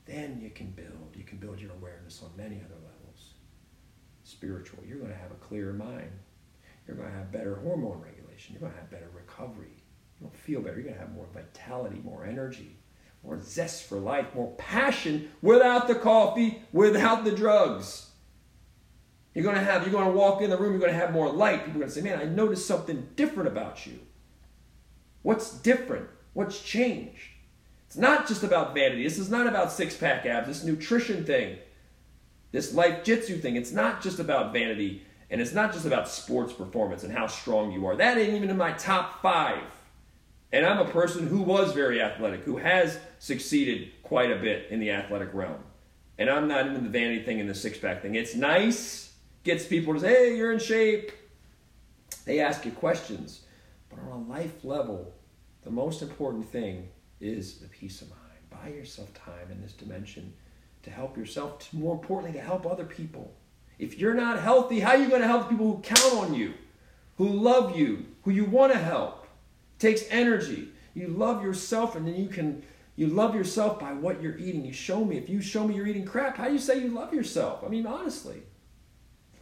Then 0.05 0.39
you 0.41 0.49
can 0.49 0.71
build. 0.71 1.15
You 1.15 1.23
can 1.23 1.37
build 1.37 1.59
your 1.59 1.71
awareness 1.71 2.21
on 2.23 2.31
many 2.35 2.55
other 2.57 2.75
levels. 2.75 3.33
Spiritual. 4.23 4.79
You're 4.85 4.97
going 4.97 5.11
to 5.11 5.17
have 5.17 5.31
a 5.31 5.35
clearer 5.35 5.73
mind. 5.73 6.11
You're 6.87 6.97
going 6.97 7.09
to 7.09 7.15
have 7.15 7.31
better 7.31 7.55
hormone 7.55 8.01
regulation. 8.01 8.53
You're 8.53 8.61
going 8.61 8.73
to 8.73 8.79
have 8.79 8.89
better 8.89 9.09
recovery. 9.15 9.83
You'll 10.19 10.31
feel 10.31 10.61
better. 10.61 10.75
You're 10.75 10.85
going 10.85 10.95
to 10.95 11.01
have 11.01 11.13
more 11.13 11.27
vitality, 11.33 12.01
more 12.03 12.25
energy, 12.25 12.75
more 13.23 13.39
zest 13.41 13.83
for 13.83 13.97
life, 13.97 14.33
more 14.33 14.53
passion 14.55 15.29
without 15.41 15.87
the 15.87 15.95
coffee, 15.95 16.61
without 16.71 17.23
the 17.23 17.31
drugs. 17.31 18.09
You're 19.33 19.43
going 19.43 19.55
to 19.55 19.63
have, 19.63 19.83
you're 19.83 19.91
going 19.91 20.11
to 20.11 20.17
walk 20.17 20.41
in 20.41 20.49
the 20.49 20.57
room, 20.57 20.71
you're 20.71 20.79
going 20.79 20.91
to 20.91 20.97
have 20.97 21.11
more 21.11 21.31
light. 21.31 21.65
People 21.65 21.81
are 21.81 21.85
going 21.85 21.89
to 21.89 21.95
say, 21.95 22.01
man, 22.01 22.19
I 22.19 22.25
noticed 22.25 22.65
something 22.65 23.09
different 23.15 23.47
about 23.47 23.85
you. 23.85 23.99
What's 25.21 25.51
different? 25.51 26.09
What's 26.33 26.61
changed? 26.61 27.21
It's 27.87 27.97
not 27.97 28.27
just 28.27 28.43
about 28.43 28.73
vanity. 28.73 29.03
This 29.03 29.17
is 29.17 29.29
not 29.29 29.47
about 29.47 29.71
six 29.71 29.95
pack 29.95 30.25
abs, 30.25 30.47
this 30.47 30.63
nutrition 30.63 31.25
thing, 31.25 31.57
this 32.51 32.73
life 32.73 33.03
jitsu 33.03 33.37
thing. 33.37 33.55
It's 33.55 33.71
not 33.71 34.01
just 34.01 34.19
about 34.19 34.53
vanity 34.53 35.03
and 35.29 35.41
it's 35.41 35.53
not 35.53 35.73
just 35.73 35.85
about 35.85 36.07
sports 36.07 36.53
performance 36.53 37.03
and 37.03 37.13
how 37.13 37.27
strong 37.27 37.71
you 37.71 37.85
are. 37.85 37.95
That 37.95 38.17
ain't 38.17 38.33
even 38.33 38.49
in 38.49 38.57
my 38.57 38.71
top 38.73 39.21
five. 39.21 39.63
And 40.51 40.65
I'm 40.65 40.79
a 40.79 40.89
person 40.89 41.27
who 41.27 41.41
was 41.41 41.73
very 41.73 42.01
athletic, 42.01 42.41
who 42.41 42.57
has 42.57 42.99
succeeded 43.19 43.91
quite 44.01 44.31
a 44.31 44.35
bit 44.35 44.67
in 44.71 44.79
the 44.79 44.91
athletic 44.91 45.33
realm. 45.33 45.63
And 46.17 46.29
I'm 46.29 46.47
not 46.47 46.67
into 46.67 46.81
the 46.81 46.89
vanity 46.89 47.23
thing 47.23 47.39
and 47.39 47.49
the 47.49 47.55
six 47.55 47.77
pack 47.77 48.01
thing. 48.01 48.15
It's 48.15 48.35
nice, 48.35 49.13
gets 49.43 49.65
people 49.65 49.93
to 49.93 49.99
say, 49.99 50.09
hey, 50.09 50.37
you're 50.37 50.51
in 50.51 50.59
shape. 50.59 51.11
They 52.25 52.39
ask 52.39 52.65
you 52.65 52.71
questions. 52.71 53.41
But 53.89 53.99
on 53.99 54.11
a 54.11 54.29
life 54.29 54.63
level, 54.63 55.13
the 55.63 55.71
most 55.71 56.01
important 56.01 56.49
thing 56.49 56.89
is 57.21 57.59
the 57.59 57.67
peace 57.67 58.01
of 58.01 58.09
mind. 58.09 58.19
Buy 58.49 58.69
yourself 58.69 59.13
time 59.13 59.51
in 59.51 59.61
this 59.61 59.73
dimension 59.73 60.33
to 60.83 60.89
help 60.89 61.15
yourself, 61.15 61.59
to, 61.59 61.77
more 61.77 61.93
importantly, 61.93 62.37
to 62.39 62.43
help 62.43 62.65
other 62.65 62.85
people. 62.85 63.33
If 63.77 63.97
you're 63.97 64.13
not 64.13 64.39
healthy, 64.39 64.79
how 64.79 64.91
are 64.91 64.97
you 64.97 65.09
going 65.09 65.21
to 65.21 65.27
help 65.27 65.49
people 65.49 65.73
who 65.73 65.81
count 65.81 66.13
on 66.13 66.33
you, 66.33 66.53
who 67.17 67.27
love 67.27 67.77
you, 67.77 68.05
who 68.23 68.31
you 68.31 68.45
want 68.45 68.73
to 68.73 68.79
help? 68.79 69.18
It 69.79 69.81
takes 69.81 70.03
energy. 70.09 70.69
You 70.93 71.07
love 71.07 71.43
yourself, 71.43 71.95
and 71.95 72.05
then 72.05 72.15
you 72.15 72.27
can 72.27 72.63
you 72.95 73.07
love 73.07 73.33
yourself 73.33 73.79
by 73.79 73.93
what 73.93 74.21
you're 74.21 74.37
eating. 74.37 74.65
You 74.65 74.73
show 74.73 75.05
me. 75.05 75.17
If 75.17 75.29
you 75.29 75.41
show 75.41 75.65
me 75.65 75.75
you're 75.75 75.87
eating 75.87 76.05
crap, 76.05 76.35
how 76.35 76.47
do 76.47 76.53
you 76.53 76.59
say 76.59 76.81
you 76.81 76.89
love 76.89 77.13
yourself? 77.13 77.63
I 77.65 77.69
mean, 77.69 77.87
honestly, 77.87 78.43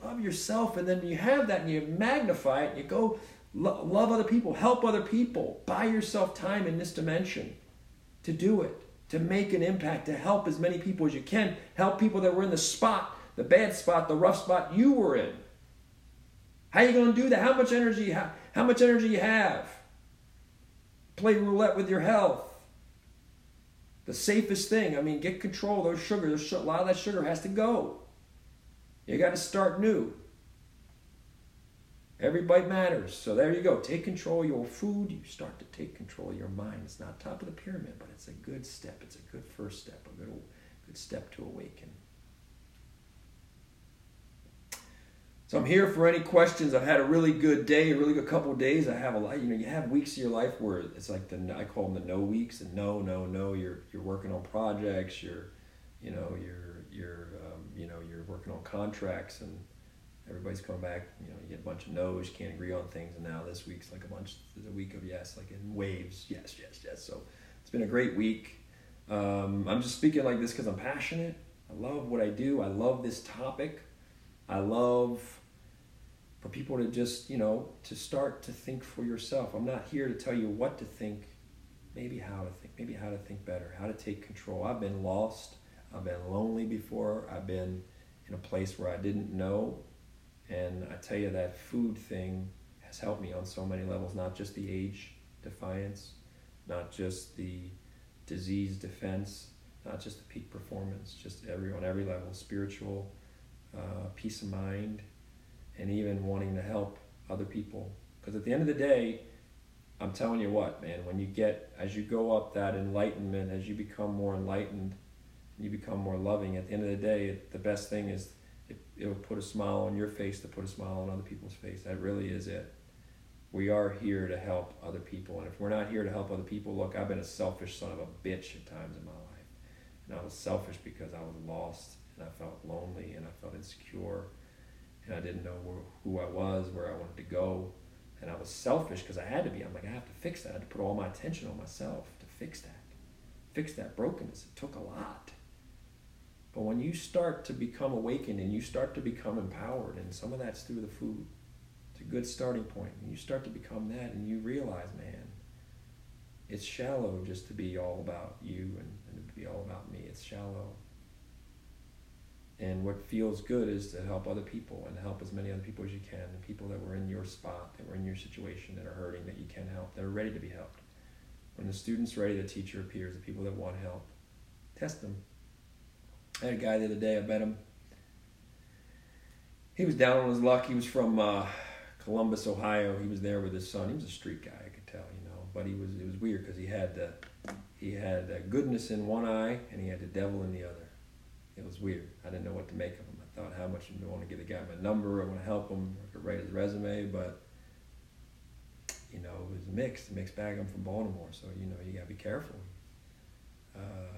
love 0.04 0.20
yourself, 0.20 0.78
and 0.78 0.88
then 0.88 1.06
you 1.06 1.18
have 1.18 1.48
that, 1.48 1.62
and 1.62 1.72
you 1.72 1.82
magnify 1.82 2.66
it. 2.66 2.78
You 2.78 2.84
go 2.84 3.20
Lo- 3.54 3.84
love 3.84 4.12
other 4.12 4.24
people, 4.24 4.54
help 4.54 4.84
other 4.84 5.02
people. 5.02 5.64
Buy 5.66 5.86
yourself 5.86 6.36
time 6.36 6.68
in 6.68 6.78
this 6.78 6.94
dimension 6.94 7.56
to 8.22 8.32
do 8.32 8.62
it, 8.62 8.72
to 9.10 9.18
make 9.18 9.54
an 9.54 9.64
impact, 9.64 10.06
to 10.06 10.16
help 10.16 10.48
as 10.48 10.60
many 10.60 10.78
people 10.78 11.08
as 11.08 11.14
you 11.14 11.22
can. 11.22 11.56
Help 11.74 12.00
people 12.00 12.22
that 12.22 12.36
were 12.36 12.44
in 12.44 12.52
the 12.52 12.58
spot, 12.58 13.18
the 13.36 13.44
bad 13.44 13.74
spot, 13.74 14.08
the 14.08 14.16
rough 14.16 14.44
spot 14.44 14.74
you 14.76 14.94
were 14.94 15.16
in. 15.16 15.34
How 16.70 16.82
are 16.82 16.86
you 16.86 16.94
going 16.94 17.14
to 17.16 17.20
do 17.22 17.30
that? 17.30 17.42
How 17.42 17.54
much 17.54 17.72
energy 17.72 18.12
have? 18.12 18.32
How 18.54 18.64
much 18.64 18.82
energy 18.82 19.08
you 19.08 19.20
have? 19.20 19.70
Play 21.18 21.36
roulette 21.36 21.76
with 21.76 21.90
your 21.90 22.00
health. 22.00 22.54
The 24.06 24.14
safest 24.14 24.70
thing. 24.70 24.98
I 24.98 25.02
mean, 25.02 25.20
get 25.20 25.42
control 25.42 25.80
of 25.80 25.96
those 25.96 26.06
sugars. 26.06 26.52
a 26.54 26.60
lot 26.60 26.80
of 26.80 26.88
that 26.88 26.96
sugar 26.96 27.24
has 27.24 27.42
to 27.42 27.50
go. 27.50 28.00
You 29.06 29.18
got 29.18 29.32
to 29.32 29.38
start 29.38 29.82
new. 29.82 30.14
Every 32.20 32.44
bite 32.44 32.70
matters. 32.70 33.14
So 33.16 33.36
there 33.36 33.54
you 33.54 33.62
go. 33.62 33.80
Take 33.80 34.04
control 34.04 34.44
of 34.44 34.50
your 34.50 34.66
food. 34.66 35.12
You 35.12 35.20
start 35.28 35.60
to 35.60 35.66
take 35.66 35.96
control 35.96 36.30
of 36.30 36.38
your 36.38 36.50
mind. 36.50 36.82
It's 36.86 37.00
not 37.00 37.20
top 37.20 37.42
of 37.42 37.48
the 37.48 37.52
pyramid, 37.52 37.96
but 38.00 38.10
it's 38.14 38.28
a 38.28 38.32
good 38.32 38.66
step. 38.66 39.00
It's 39.02 39.16
a 39.16 39.32
good 39.32 39.44
first 39.46 39.80
step, 39.80 40.08
a 40.08 40.18
good, 40.18 40.32
good 40.86 40.98
step 40.98 41.34
to 41.36 41.44
awaken. 41.44 41.90
So 45.48 45.58
I'm 45.58 45.64
here 45.64 45.88
for 45.88 46.10
any 46.10 46.20
questions. 46.20 46.74
I've 46.74 46.84
had 46.84 47.00
a 47.00 47.06
really 47.06 47.32
good 47.32 47.66
day, 47.66 47.92
a 47.92 47.98
really 47.98 48.14
good 48.14 48.28
couple 48.28 48.54
days. 48.54 48.90
I 48.90 48.96
have 48.98 49.16
a 49.16 49.18
lot. 49.18 49.40
You 49.40 49.48
know, 49.48 49.56
you 49.56 49.66
have 49.66 49.90
weeks 49.90 50.12
of 50.12 50.18
your 50.18 50.30
life 50.30 50.60
where 50.60 50.80
it's 50.80 51.10
like 51.10 51.30
the 51.30 51.56
I 51.56 51.64
call 51.64 51.86
them 51.86 51.94
the 51.94 52.02
no 52.02 52.20
weeks, 52.20 52.60
and 52.60 52.74
no, 52.74 53.00
no, 53.00 53.26
no. 53.26 53.54
You're 53.54 53.84
you're 53.94 54.02
working 54.02 54.34
on 54.34 54.42
projects. 54.42 55.24
You're, 55.24 55.52
you 56.02 56.12
know, 56.12 56.36
you're 56.38 56.84
you're 56.92 57.30
um, 57.46 57.64
you 57.78 57.88
know 57.88 58.00
you're 58.10 58.24
working 58.24 58.52
on 58.52 58.62
contracts 58.64 59.40
and 59.40 59.58
everybody's 60.28 60.60
coming 60.60 60.82
back. 60.82 61.08
You 61.22 61.30
know, 61.30 61.36
you 61.42 61.48
get 61.48 61.60
a 61.60 61.64
bunch 61.64 61.86
of 61.86 61.94
no's, 61.94 62.28
you 62.28 62.34
can't 62.34 62.54
agree 62.54 62.74
on 62.74 62.90
things, 62.90 63.16
and 63.16 63.24
now 63.24 63.44
this 63.48 63.66
week's 63.66 63.90
like 63.90 64.04
a 64.04 64.08
bunch. 64.08 64.36
A 64.68 64.72
week 64.72 64.96
of 64.96 65.06
yes, 65.06 65.38
like 65.38 65.50
in 65.52 65.74
waves, 65.74 66.26
yes, 66.28 66.58
yes, 66.60 66.82
yes. 66.84 67.02
So 67.02 67.22
it's 67.62 67.70
been 67.70 67.84
a 67.84 67.88
great 67.88 68.18
week. 68.18 68.66
Um, 69.10 69.66
I'm 69.66 69.82
just 69.82 69.96
speaking 69.96 70.26
like 70.26 70.42
this 70.42 70.52
because 70.52 70.68
I'm 70.68 70.76
passionate. 70.76 71.38
I 71.70 71.74
love 71.74 72.10
what 72.10 72.20
I 72.20 72.28
do. 72.28 72.62
I 72.62 72.68
love 72.68 73.02
this 73.02 73.22
topic. 73.22 73.80
I 74.50 74.60
love 74.60 75.37
for 76.40 76.50
people 76.50 76.78
to 76.78 76.88
just 76.88 77.30
you 77.30 77.38
know 77.38 77.70
to 77.84 77.96
start 77.96 78.44
to 78.44 78.52
think 78.52 78.84
for 78.84 79.04
yourself. 79.04 79.54
I'm 79.54 79.66
not 79.66 79.88
here 79.90 80.08
to 80.08 80.14
tell 80.14 80.34
you 80.34 80.50
what 80.50 80.78
to 80.80 80.86
think. 80.86 81.24
Maybe 81.96 82.20
how 82.20 82.44
to 82.44 82.52
think. 82.62 82.74
Maybe 82.78 82.94
how 82.94 83.10
to 83.10 83.18
think 83.18 83.44
better. 83.46 83.76
How 83.80 83.88
to 83.88 83.94
take 83.94 84.22
control. 84.22 84.64
I've 84.64 84.80
been 84.80 85.04
lost. 85.04 85.56
I've 85.94 86.04
been 86.04 86.30
lonely 86.30 86.66
before. 86.66 87.28
I've 87.32 87.48
been 87.48 87.84
in 88.28 88.34
a 88.34 88.38
place 88.38 88.78
where 88.78 88.90
I 88.94 88.98
didn't 88.98 89.32
know 89.32 89.80
and 90.50 90.88
I 90.92 90.96
tell 90.96 91.18
you, 91.18 91.30
that 91.32 91.58
food 91.58 91.98
thing 91.98 92.50
has 92.80 93.00
helped 93.00 93.22
me 93.22 93.34
on 93.34 93.46
so 93.46 93.66
many 93.66 93.84
levels, 93.84 94.16
not 94.16 94.36
just 94.36 94.56
the 94.56 94.70
age 94.70 95.16
defiance, 95.42 96.14
not 96.68 96.92
just 96.92 97.36
the 97.36 97.62
disease 98.26 98.78
defense, 98.78 99.48
not 99.86 100.00
just 100.00 100.18
the 100.18 100.24
peak 100.24 100.50
performance, 100.50 101.14
just 101.14 101.46
every 101.48 101.74
on 101.74 101.84
every 101.84 102.06
level, 102.06 102.34
spiritual, 102.34 103.12
uh, 103.78 104.08
peace 104.16 104.42
of 104.42 104.50
mind, 104.50 105.02
and 105.80 105.90
even 105.90 106.26
wanting 106.26 106.56
to 106.56 106.62
help 106.62 106.98
other 107.30 107.46
people. 107.46 107.96
Because 108.20 108.36
at 108.36 108.44
the 108.44 108.54
end 108.54 108.62
of 108.62 108.68
the 108.68 108.74
day, 108.74 109.22
I'm 110.00 110.14
telling 110.14 110.40
you 110.40 110.50
what, 110.50 110.82
man, 110.82 111.06
when 111.06 111.18
you 111.18 111.26
get, 111.26 111.72
as 111.80 111.96
you 111.96 112.04
go 112.04 112.36
up 112.36 112.54
that 112.54 112.76
enlightenment, 112.76 113.52
as 113.52 113.68
you 113.68 113.76
become 113.76 114.14
more 114.14 114.36
enlightened, 114.36 114.96
you 115.60 115.70
become 115.70 115.98
more 115.98 116.18
loving, 116.18 116.56
at 116.56 116.68
the 116.68 116.74
end 116.74 116.84
of 116.84 116.90
the 116.90 116.96
day, 116.96 117.40
the 117.52 117.58
best 117.58 117.90
thing 117.90 118.10
is 118.10 118.30
it'll 118.96 119.16
put 119.16 119.38
a 119.38 119.42
smile 119.42 119.82
on 119.82 119.96
your 119.96 120.08
face 120.08 120.40
to 120.42 120.48
put 120.48 120.64
a 120.64 120.68
smile 120.68 121.00
on 121.00 121.10
other 121.10 121.24
people's 121.24 121.54
face. 121.54 121.84
That 121.84 122.00
really 122.00 122.30
is 122.30 122.48
it. 122.48 122.74
We 123.52 123.70
are 123.70 123.90
here 123.90 124.28
to 124.28 124.38
help 124.38 124.74
other 124.84 125.00
people, 125.00 125.40
and 125.40 125.48
if 125.48 125.60
we're 125.60 125.70
not 125.70 125.90
here 125.90 126.04
to 126.04 126.12
help 126.12 126.32
other 126.32 126.44
people, 126.44 126.76
look, 126.76 126.96
I've 126.96 127.08
been 127.08 127.20
a 127.20 127.24
selfish 127.24 127.80
son 127.80 127.92
of 127.92 128.00
a 128.00 128.28
bitch 128.28 128.56
at 128.56 128.68
times 128.68 128.98
in 128.98 129.06
my 129.06 129.12
life, 129.12 129.48
and 130.08 130.20
I 130.20 130.24
was 130.24 130.34
selfish 130.34 130.78
because 130.84 131.14
I 131.14 131.22
was 131.22 131.36
lost 131.46 131.96
and 132.18 132.28
I 132.28 132.32
felt 132.38 132.60
lonely 132.66 133.14
and 133.14 133.26
I 133.26 133.30
felt 133.42 133.56
insecure, 133.56 134.28
and 135.08 135.16
I 135.16 135.20
didn't 135.20 135.44
know 135.44 135.82
who 136.04 136.20
I 136.20 136.26
was, 136.26 136.70
where 136.70 136.88
I 136.88 136.98
wanted 136.98 137.18
to 137.18 137.24
go, 137.24 137.72
and 138.22 138.30
I 138.30 138.36
was 138.36 138.50
selfish 138.50 139.02
because 139.02 139.18
I 139.18 139.26
had 139.26 139.44
to 139.46 139.50
be. 139.50 139.62
I'm 139.62 139.74
like, 139.74 139.86
I 139.86 139.90
have 139.90 140.06
to 140.06 140.14
fix 140.14 140.44
that. 140.44 140.50
I 140.50 140.54
had 140.54 140.62
to 140.62 140.68
put 140.68 140.82
all 140.82 140.94
my 140.94 141.08
attention 141.08 141.50
on 141.50 141.58
myself 141.58 142.08
to 142.20 142.26
fix 142.26 142.62
that, 142.62 142.84
fix 143.54 143.74
that 143.74 143.96
brokenness. 143.96 144.46
It 144.46 144.56
took 144.56 144.76
a 144.76 144.80
lot. 144.80 145.32
But 146.54 146.62
when 146.62 146.80
you 146.80 146.94
start 146.94 147.46
to 147.46 147.54
become 147.54 147.94
awakened 147.94 148.40
and 148.40 148.52
you 148.52 148.62
start 148.62 148.96
to 148.96 149.02
become 149.02 149.38
empowered, 149.38 149.98
and 149.98 150.14
some 150.14 150.34
of 150.34 150.40
that's 150.40 150.64
through 150.64 150.82
the 150.82 150.88
food, 150.88 151.26
it's 151.92 152.02
a 152.02 152.06
good 152.06 152.26
starting 152.26 152.64
point. 152.64 152.94
And 153.02 153.12
you 153.12 153.18
start 153.18 153.44
to 153.44 153.50
become 153.50 153.90
that, 153.90 154.14
and 154.14 154.28
you 154.28 154.40
realize, 154.40 154.88
man, 154.98 155.28
it's 156.50 156.64
shallow 156.64 157.24
just 157.26 157.48
to 157.48 157.54
be 157.54 157.78
all 157.78 158.00
about 158.00 158.38
you 158.42 158.72
and, 158.80 158.92
and 159.12 159.28
to 159.28 159.34
be 159.34 159.46
all 159.46 159.64
about 159.66 159.92
me. 159.92 160.06
It's 160.08 160.24
shallow. 160.24 160.76
And 162.60 162.84
what 162.84 163.00
feels 163.00 163.42
good 163.42 163.70
is 163.70 163.92
to 163.92 164.02
help 164.02 164.28
other 164.28 164.42
people 164.42 164.86
and 164.88 164.98
help 164.98 165.22
as 165.22 165.32
many 165.32 165.52
other 165.52 165.62
people 165.62 165.86
as 165.86 165.92
you 165.92 166.00
can. 166.10 166.20
The 166.20 166.48
people 166.48 166.68
that 166.70 166.84
were 166.84 166.96
in 166.96 167.08
your 167.08 167.24
spot, 167.24 167.78
that 167.78 167.88
were 167.88 167.94
in 167.94 168.04
your 168.04 168.16
situation, 168.16 168.76
that 168.76 168.88
are 168.88 168.94
hurting, 168.94 169.26
that 169.28 169.38
you 169.38 169.46
can 169.46 169.68
help, 169.68 169.94
that 169.96 170.04
are 170.04 170.10
ready 170.10 170.32
to 170.32 170.40
be 170.40 170.50
helped. 170.50 170.80
When 171.56 171.68
the 171.68 171.74
student's 171.74 172.18
ready, 172.18 172.40
the 172.40 172.48
teacher 172.48 172.80
appears. 172.80 173.14
The 173.14 173.22
people 173.22 173.44
that 173.44 173.54
want 173.54 173.78
help, 173.78 174.06
test 174.78 175.02
them. 175.02 175.18
I 176.42 176.46
had 176.46 176.54
a 176.56 176.58
guy 176.58 176.78
the 176.80 176.86
other 176.86 176.96
day. 176.96 177.18
I 177.18 177.22
met 177.22 177.42
him. 177.42 177.58
He 179.76 179.86
was 179.86 179.94
down 179.94 180.18
on 180.18 180.30
his 180.30 180.40
luck. 180.40 180.66
He 180.66 180.74
was 180.74 180.86
from 180.86 181.20
uh, 181.20 181.46
Columbus, 182.04 182.48
Ohio. 182.48 182.98
He 182.98 183.08
was 183.08 183.22
there 183.22 183.42
with 183.42 183.54
his 183.54 183.72
son. 183.72 183.90
He 183.90 183.96
was 183.96 184.06
a 184.06 184.10
street 184.10 184.44
guy, 184.44 184.52
I 184.66 184.70
could 184.70 184.88
tell, 184.88 185.06
you 185.14 185.30
know. 185.30 185.42
But 185.54 185.68
he 185.68 185.74
was 185.74 185.92
it 186.00 186.08
was 186.08 186.18
weird 186.18 186.46
because 186.46 186.58
he 186.58 186.66
had 186.66 186.96
the 186.96 187.14
he 187.76 187.92
had 187.92 188.32
uh, 188.32 188.40
goodness 188.50 188.90
in 188.90 189.06
one 189.06 189.26
eye 189.26 189.60
and 189.72 189.80
he 189.80 189.88
had 189.88 190.00
the 190.00 190.08
devil 190.08 190.44
in 190.44 190.52
the 190.52 190.64
other 190.64 190.87
it 191.58 191.66
was 191.66 191.80
weird. 191.80 192.10
I 192.26 192.30
didn't 192.30 192.46
know 192.46 192.54
what 192.54 192.68
to 192.70 192.76
make 192.76 192.94
of 192.94 193.00
him. 193.00 193.18
I 193.22 193.40
thought, 193.40 193.54
how 193.58 193.68
much 193.68 193.88
do 193.88 194.06
I 194.06 194.10
want 194.10 194.22
to 194.22 194.28
give 194.28 194.40
the 194.40 194.52
guy 194.52 194.62
my 194.70 194.82
number? 194.82 195.22
I 195.22 195.26
want 195.26 195.40
to 195.40 195.46
help 195.46 195.70
him. 195.70 195.98
I 196.04 196.12
could 196.12 196.24
write 196.24 196.40
his 196.40 196.52
resume, 196.52 197.06
but 197.06 197.42
you 199.12 199.20
know, 199.20 199.34
it 199.50 199.52
was 199.52 199.68
mixed, 199.68 200.10
a 200.10 200.14
mixed 200.14 200.36
bag. 200.36 200.60
I'm 200.60 200.68
from 200.68 200.84
Baltimore, 200.84 201.30
so 201.32 201.48
you 201.60 201.66
know, 201.66 201.76
you 201.86 201.94
gotta 201.94 202.06
be 202.06 202.14
careful. 202.14 202.56
Uh, 203.76 204.18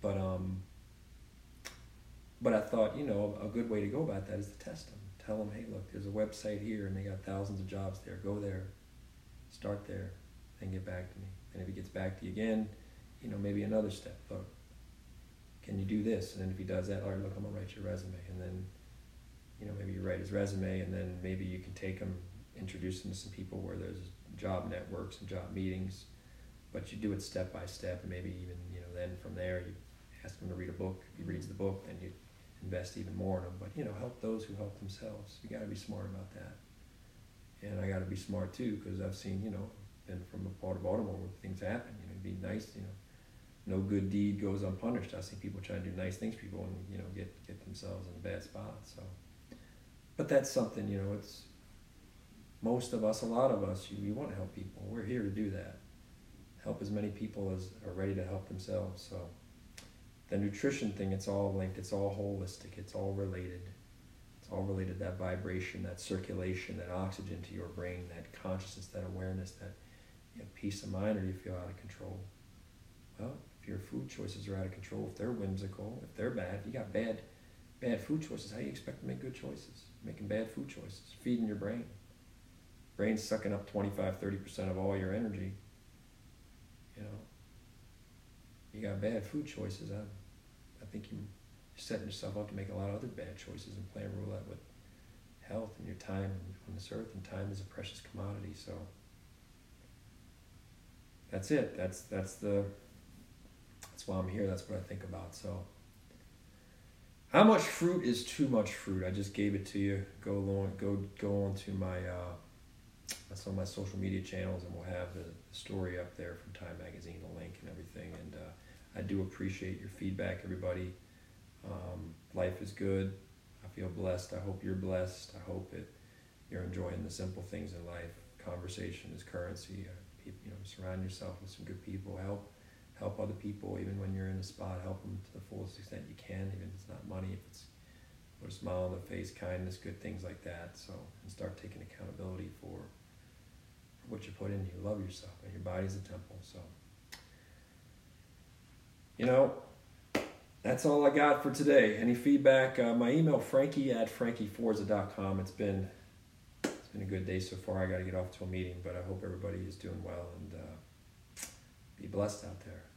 but 0.00 0.18
um, 0.18 0.62
but 2.40 2.52
I 2.52 2.60
thought, 2.60 2.96
you 2.96 3.04
know, 3.04 3.36
a 3.42 3.48
good 3.48 3.68
way 3.68 3.80
to 3.80 3.86
go 3.86 4.02
about 4.02 4.26
that 4.28 4.38
is 4.38 4.48
to 4.48 4.58
test 4.58 4.90
them. 4.90 4.98
Tell 5.24 5.36
them, 5.36 5.50
hey, 5.50 5.64
look, 5.68 5.90
there's 5.90 6.06
a 6.06 6.10
website 6.10 6.64
here, 6.64 6.86
and 6.86 6.96
they 6.96 7.02
got 7.02 7.22
thousands 7.24 7.60
of 7.60 7.66
jobs 7.66 8.00
there. 8.04 8.20
Go 8.22 8.38
there, 8.38 8.68
start 9.50 9.84
there, 9.86 10.12
and 10.60 10.72
get 10.72 10.84
back 10.84 11.12
to 11.12 11.18
me. 11.18 11.26
And 11.52 11.62
if 11.62 11.68
he 11.68 11.74
gets 11.74 11.88
back 11.88 12.18
to 12.20 12.26
you 12.26 12.32
again, 12.32 12.68
you 13.22 13.28
know, 13.28 13.36
maybe 13.36 13.62
another 13.62 13.90
step. 13.90 14.20
Look, 14.30 14.46
can 15.68 15.78
you 15.78 15.84
do 15.84 16.02
this? 16.02 16.32
And 16.32 16.42
then 16.42 16.50
if 16.50 16.56
he 16.56 16.64
does 16.64 16.88
that, 16.88 17.02
all 17.02 17.10
right, 17.10 17.22
look, 17.22 17.34
I'm 17.36 17.42
gonna 17.42 17.54
write 17.54 17.76
your 17.76 17.84
resume. 17.84 18.16
And 18.30 18.40
then, 18.40 18.64
you 19.60 19.66
know, 19.66 19.72
maybe 19.78 19.92
you 19.92 20.00
write 20.00 20.18
his 20.18 20.32
resume 20.32 20.80
and 20.80 20.92
then 20.92 21.18
maybe 21.22 21.44
you 21.44 21.58
can 21.58 21.74
take 21.74 21.98
him, 21.98 22.16
introduce 22.58 23.04
him 23.04 23.10
to 23.10 23.16
some 23.16 23.30
people 23.32 23.60
where 23.60 23.76
there's 23.76 24.12
job 24.38 24.70
networks 24.70 25.20
and 25.20 25.28
job 25.28 25.52
meetings, 25.52 26.06
but 26.72 26.90
you 26.90 26.96
do 26.96 27.12
it 27.12 27.20
step 27.20 27.52
by 27.52 27.66
step 27.66 28.00
and 28.00 28.10
maybe 28.10 28.30
even, 28.30 28.56
you 28.72 28.80
know, 28.80 28.86
then 28.94 29.18
from 29.22 29.34
there 29.34 29.58
you 29.66 29.74
ask 30.24 30.40
him 30.40 30.48
to 30.48 30.54
read 30.54 30.70
a 30.70 30.72
book. 30.72 31.04
If 31.12 31.18
he 31.18 31.24
reads 31.24 31.46
the 31.46 31.54
book, 31.54 31.84
then 31.86 31.98
you 32.00 32.12
invest 32.62 32.96
even 32.96 33.14
more 33.14 33.40
in 33.40 33.44
him. 33.44 33.52
But, 33.60 33.68
you 33.76 33.84
know, 33.84 33.92
help 33.98 34.22
those 34.22 34.44
who 34.44 34.54
help 34.54 34.78
themselves. 34.78 35.36
You 35.42 35.50
gotta 35.50 35.66
be 35.66 35.76
smart 35.76 36.06
about 36.06 36.30
that. 36.32 36.56
And 37.60 37.78
I 37.78 37.90
gotta 37.90 38.06
be 38.06 38.16
smart 38.16 38.54
too, 38.54 38.76
because 38.82 39.02
I've 39.02 39.16
seen, 39.16 39.42
you 39.42 39.50
know, 39.50 39.70
been 40.06 40.24
from 40.30 40.46
a 40.46 40.64
part 40.64 40.78
of 40.78 40.82
Baltimore 40.82 41.12
where 41.12 41.28
things 41.42 41.60
happen. 41.60 41.94
You 42.00 42.06
know, 42.06 42.12
it'd 42.12 42.40
be 42.40 42.46
nice, 42.48 42.74
you 42.74 42.80
know, 42.80 42.88
no 43.68 43.78
good 43.78 44.08
deed 44.08 44.40
goes 44.40 44.62
unpunished. 44.62 45.12
I 45.14 45.20
see 45.20 45.36
people 45.36 45.60
trying 45.60 45.82
to 45.82 45.90
do 45.90 45.96
nice 45.96 46.16
things, 46.16 46.34
people 46.34 46.64
and 46.64 46.74
you 46.90 46.96
know 46.96 47.04
get 47.14 47.46
get 47.46 47.62
themselves 47.62 48.08
in 48.08 48.14
a 48.14 48.34
bad 48.34 48.42
spot. 48.42 48.78
So, 48.84 49.02
but 50.16 50.28
that's 50.28 50.50
something 50.50 50.88
you 50.88 50.98
know. 50.98 51.12
It's 51.12 51.42
most 52.62 52.94
of 52.94 53.04
us, 53.04 53.22
a 53.22 53.26
lot 53.26 53.50
of 53.50 53.62
us, 53.62 53.88
you, 53.90 53.98
we 54.02 54.10
want 54.10 54.30
to 54.30 54.36
help 54.36 54.54
people. 54.54 54.82
We're 54.88 55.04
here 55.04 55.22
to 55.22 55.28
do 55.28 55.50
that. 55.50 55.78
Help 56.64 56.80
as 56.82 56.90
many 56.90 57.10
people 57.10 57.52
as 57.54 57.68
are 57.86 57.92
ready 57.92 58.14
to 58.14 58.24
help 58.24 58.48
themselves. 58.48 59.06
So, 59.08 59.28
the 60.30 60.38
nutrition 60.38 60.90
thing, 60.90 61.12
it's 61.12 61.28
all 61.28 61.54
linked. 61.54 61.76
It's 61.76 61.92
all 61.92 62.10
holistic. 62.18 62.78
It's 62.78 62.94
all 62.94 63.12
related. 63.12 63.62
It's 64.40 64.50
all 64.50 64.62
related. 64.62 64.98
That 64.98 65.18
vibration, 65.18 65.82
that 65.82 66.00
circulation, 66.00 66.78
that 66.78 66.90
oxygen 66.90 67.42
to 67.42 67.54
your 67.54 67.68
brain, 67.68 68.08
that 68.08 68.32
consciousness, 68.32 68.86
that 68.86 69.04
awareness, 69.04 69.50
that 69.52 69.74
you 70.34 70.42
peace 70.54 70.82
of 70.82 70.90
mind, 70.90 71.18
or 71.18 71.24
you 71.24 71.34
feel 71.34 71.54
out 71.54 71.68
of 71.68 71.76
control. 71.76 72.18
Well, 73.18 73.34
your 73.68 73.78
food 73.78 74.08
choices 74.08 74.48
are 74.48 74.56
out 74.56 74.66
of 74.66 74.72
control, 74.72 75.08
if 75.12 75.18
they're 75.18 75.32
whimsical, 75.32 76.02
if 76.02 76.16
they're 76.16 76.30
bad, 76.30 76.60
you 76.66 76.72
got 76.72 76.92
bad, 76.92 77.20
bad 77.80 78.00
food 78.00 78.26
choices. 78.26 78.50
How 78.50 78.58
do 78.58 78.64
you 78.64 78.70
expect 78.70 79.00
to 79.00 79.06
make 79.06 79.20
good 79.20 79.34
choices? 79.34 79.84
Making 80.02 80.28
bad 80.28 80.50
food 80.50 80.68
choices, 80.68 81.14
feeding 81.20 81.46
your 81.46 81.56
brain. 81.56 81.84
Brain's 82.96 83.22
sucking 83.22 83.52
up 83.52 83.70
25, 83.70 84.20
30% 84.20 84.70
of 84.70 84.78
all 84.78 84.96
your 84.96 85.14
energy. 85.14 85.52
You 86.96 87.02
know, 87.02 87.18
you 88.72 88.80
got 88.80 89.00
bad 89.00 89.24
food 89.24 89.46
choices. 89.46 89.92
I, 89.92 90.00
I 90.82 90.86
think 90.90 91.12
you're 91.12 91.20
setting 91.76 92.06
yourself 92.06 92.36
up 92.36 92.48
to 92.48 92.54
make 92.56 92.70
a 92.70 92.74
lot 92.74 92.88
of 92.88 92.96
other 92.96 93.06
bad 93.06 93.36
choices 93.36 93.76
and 93.76 93.92
playing 93.92 94.10
roulette 94.16 94.48
with 94.48 94.58
health 95.40 95.70
and 95.78 95.86
your 95.86 95.96
time 95.96 96.32
on 96.66 96.74
this 96.74 96.90
earth. 96.90 97.08
And 97.14 97.22
time 97.22 97.52
is 97.52 97.60
a 97.60 97.64
precious 97.64 98.00
commodity. 98.00 98.54
So 98.54 98.72
that's 101.30 101.50
it. 101.50 101.76
That's 101.76 102.02
that's 102.02 102.34
the 102.36 102.64
why 104.08 104.18
I'm 104.18 104.28
here. 104.28 104.46
That's 104.46 104.68
what 104.68 104.78
I 104.78 104.82
think 104.82 105.04
about. 105.04 105.34
So, 105.34 105.64
how 107.32 107.44
much 107.44 107.62
fruit 107.62 108.04
is 108.04 108.24
too 108.24 108.48
much 108.48 108.72
fruit? 108.72 109.04
I 109.06 109.10
just 109.10 109.34
gave 109.34 109.54
it 109.54 109.66
to 109.66 109.78
you. 109.78 110.04
Go 110.20 110.32
along, 110.32 110.72
go 110.78 110.98
go 111.18 111.44
on 111.44 111.54
to 111.54 111.70
my 111.72 111.98
uh, 111.98 112.32
some 113.34 113.52
of 113.52 113.58
my 113.58 113.64
social 113.64 113.98
media 113.98 114.22
channels, 114.22 114.64
and 114.64 114.74
we'll 114.74 114.84
have 114.84 115.14
the, 115.14 115.24
story 115.50 115.98
up 115.98 116.16
there 116.16 116.36
from 116.36 116.52
Time 116.52 116.76
Magazine, 116.78 117.20
the 117.20 117.40
link 117.40 117.54
and 117.60 117.70
everything. 117.70 118.12
And 118.20 118.34
uh, 118.34 118.98
I 118.98 119.02
do 119.02 119.22
appreciate 119.22 119.80
your 119.80 119.88
feedback, 119.88 120.40
everybody. 120.44 120.92
Um, 121.64 122.14
life 122.34 122.62
is 122.62 122.70
good. 122.70 123.14
I 123.64 123.68
feel 123.68 123.88
blessed. 123.88 124.34
I 124.34 124.40
hope 124.40 124.62
you're 124.62 124.74
blessed. 124.74 125.32
I 125.34 125.50
hope 125.50 125.72
it 125.74 125.90
you're 126.50 126.62
enjoying 126.62 127.02
the 127.02 127.10
simple 127.10 127.42
things 127.50 127.72
in 127.72 127.84
life. 127.86 128.12
Conversation 128.44 129.12
is 129.16 129.22
currency. 129.22 129.86
Uh, 129.88 129.92
you 130.24 130.50
know, 130.50 130.56
surround 130.62 131.02
yourself 131.02 131.36
with 131.40 131.50
some 131.50 131.64
good 131.64 131.84
people. 131.84 132.18
Help 132.22 132.52
help 132.98 133.20
other 133.20 133.32
people 133.34 133.78
even 133.80 133.98
when 134.00 134.12
you're 134.12 134.28
in 134.28 134.38
a 134.38 134.42
spot 134.42 134.80
help 134.82 135.00
them 135.02 135.18
to 135.24 135.32
the 135.32 135.40
fullest 135.48 135.78
extent 135.78 136.02
you 136.08 136.14
can 136.16 136.50
even 136.54 136.68
if 136.68 136.74
it's 136.74 136.88
not 136.88 137.06
money 137.08 137.28
if 137.32 137.38
it's 137.46 137.64
put 138.40 138.50
a 138.50 138.52
smile 138.52 138.84
on 138.84 138.92
the 138.92 139.14
face 139.14 139.30
kindness 139.30 139.76
good 139.76 140.00
things 140.00 140.24
like 140.24 140.42
that. 140.42 140.70
So 140.74 140.94
and 141.22 141.30
start 141.30 141.60
taking 141.60 141.82
accountability 141.82 142.50
for, 142.60 142.78
for 143.98 144.08
what 144.08 144.26
you 144.26 144.32
put 144.38 144.50
in 144.50 144.64
you. 144.64 144.72
Love 144.82 145.00
yourself 145.00 145.34
and 145.44 145.52
your 145.52 145.62
body's 145.62 145.96
a 145.96 146.00
temple 146.00 146.36
so. 146.42 146.58
You 149.16 149.26
know 149.26 149.52
that's 150.62 150.84
all 150.84 151.06
i 151.06 151.10
got 151.10 151.42
for 151.42 151.50
today. 151.50 151.96
Any 151.96 152.14
feedback? 152.14 152.78
Uh, 152.78 152.94
my 152.94 153.10
email 153.10 153.38
frankie 153.38 153.90
at 153.92 154.08
frankieforza.com 154.08 155.40
it's 155.40 155.50
been 155.50 155.88
it's 156.62 156.88
been 156.88 157.02
a 157.02 157.06
good 157.06 157.26
day 157.26 157.40
so 157.40 157.56
far. 157.56 157.82
I 157.82 157.86
got 157.86 157.98
to 157.98 158.04
get 158.04 158.14
off 158.14 158.30
to 158.38 158.44
a 158.44 158.46
meeting 158.46 158.76
but 158.82 158.94
i 158.96 159.06
hope 159.06 159.22
everybody 159.24 159.58
is 159.58 159.76
doing 159.76 160.02
well 160.04 160.28
and 160.36 160.60
uh, 160.60 161.46
be 162.00 162.06
blessed 162.06 162.44
out 162.44 162.60
there 162.60 162.87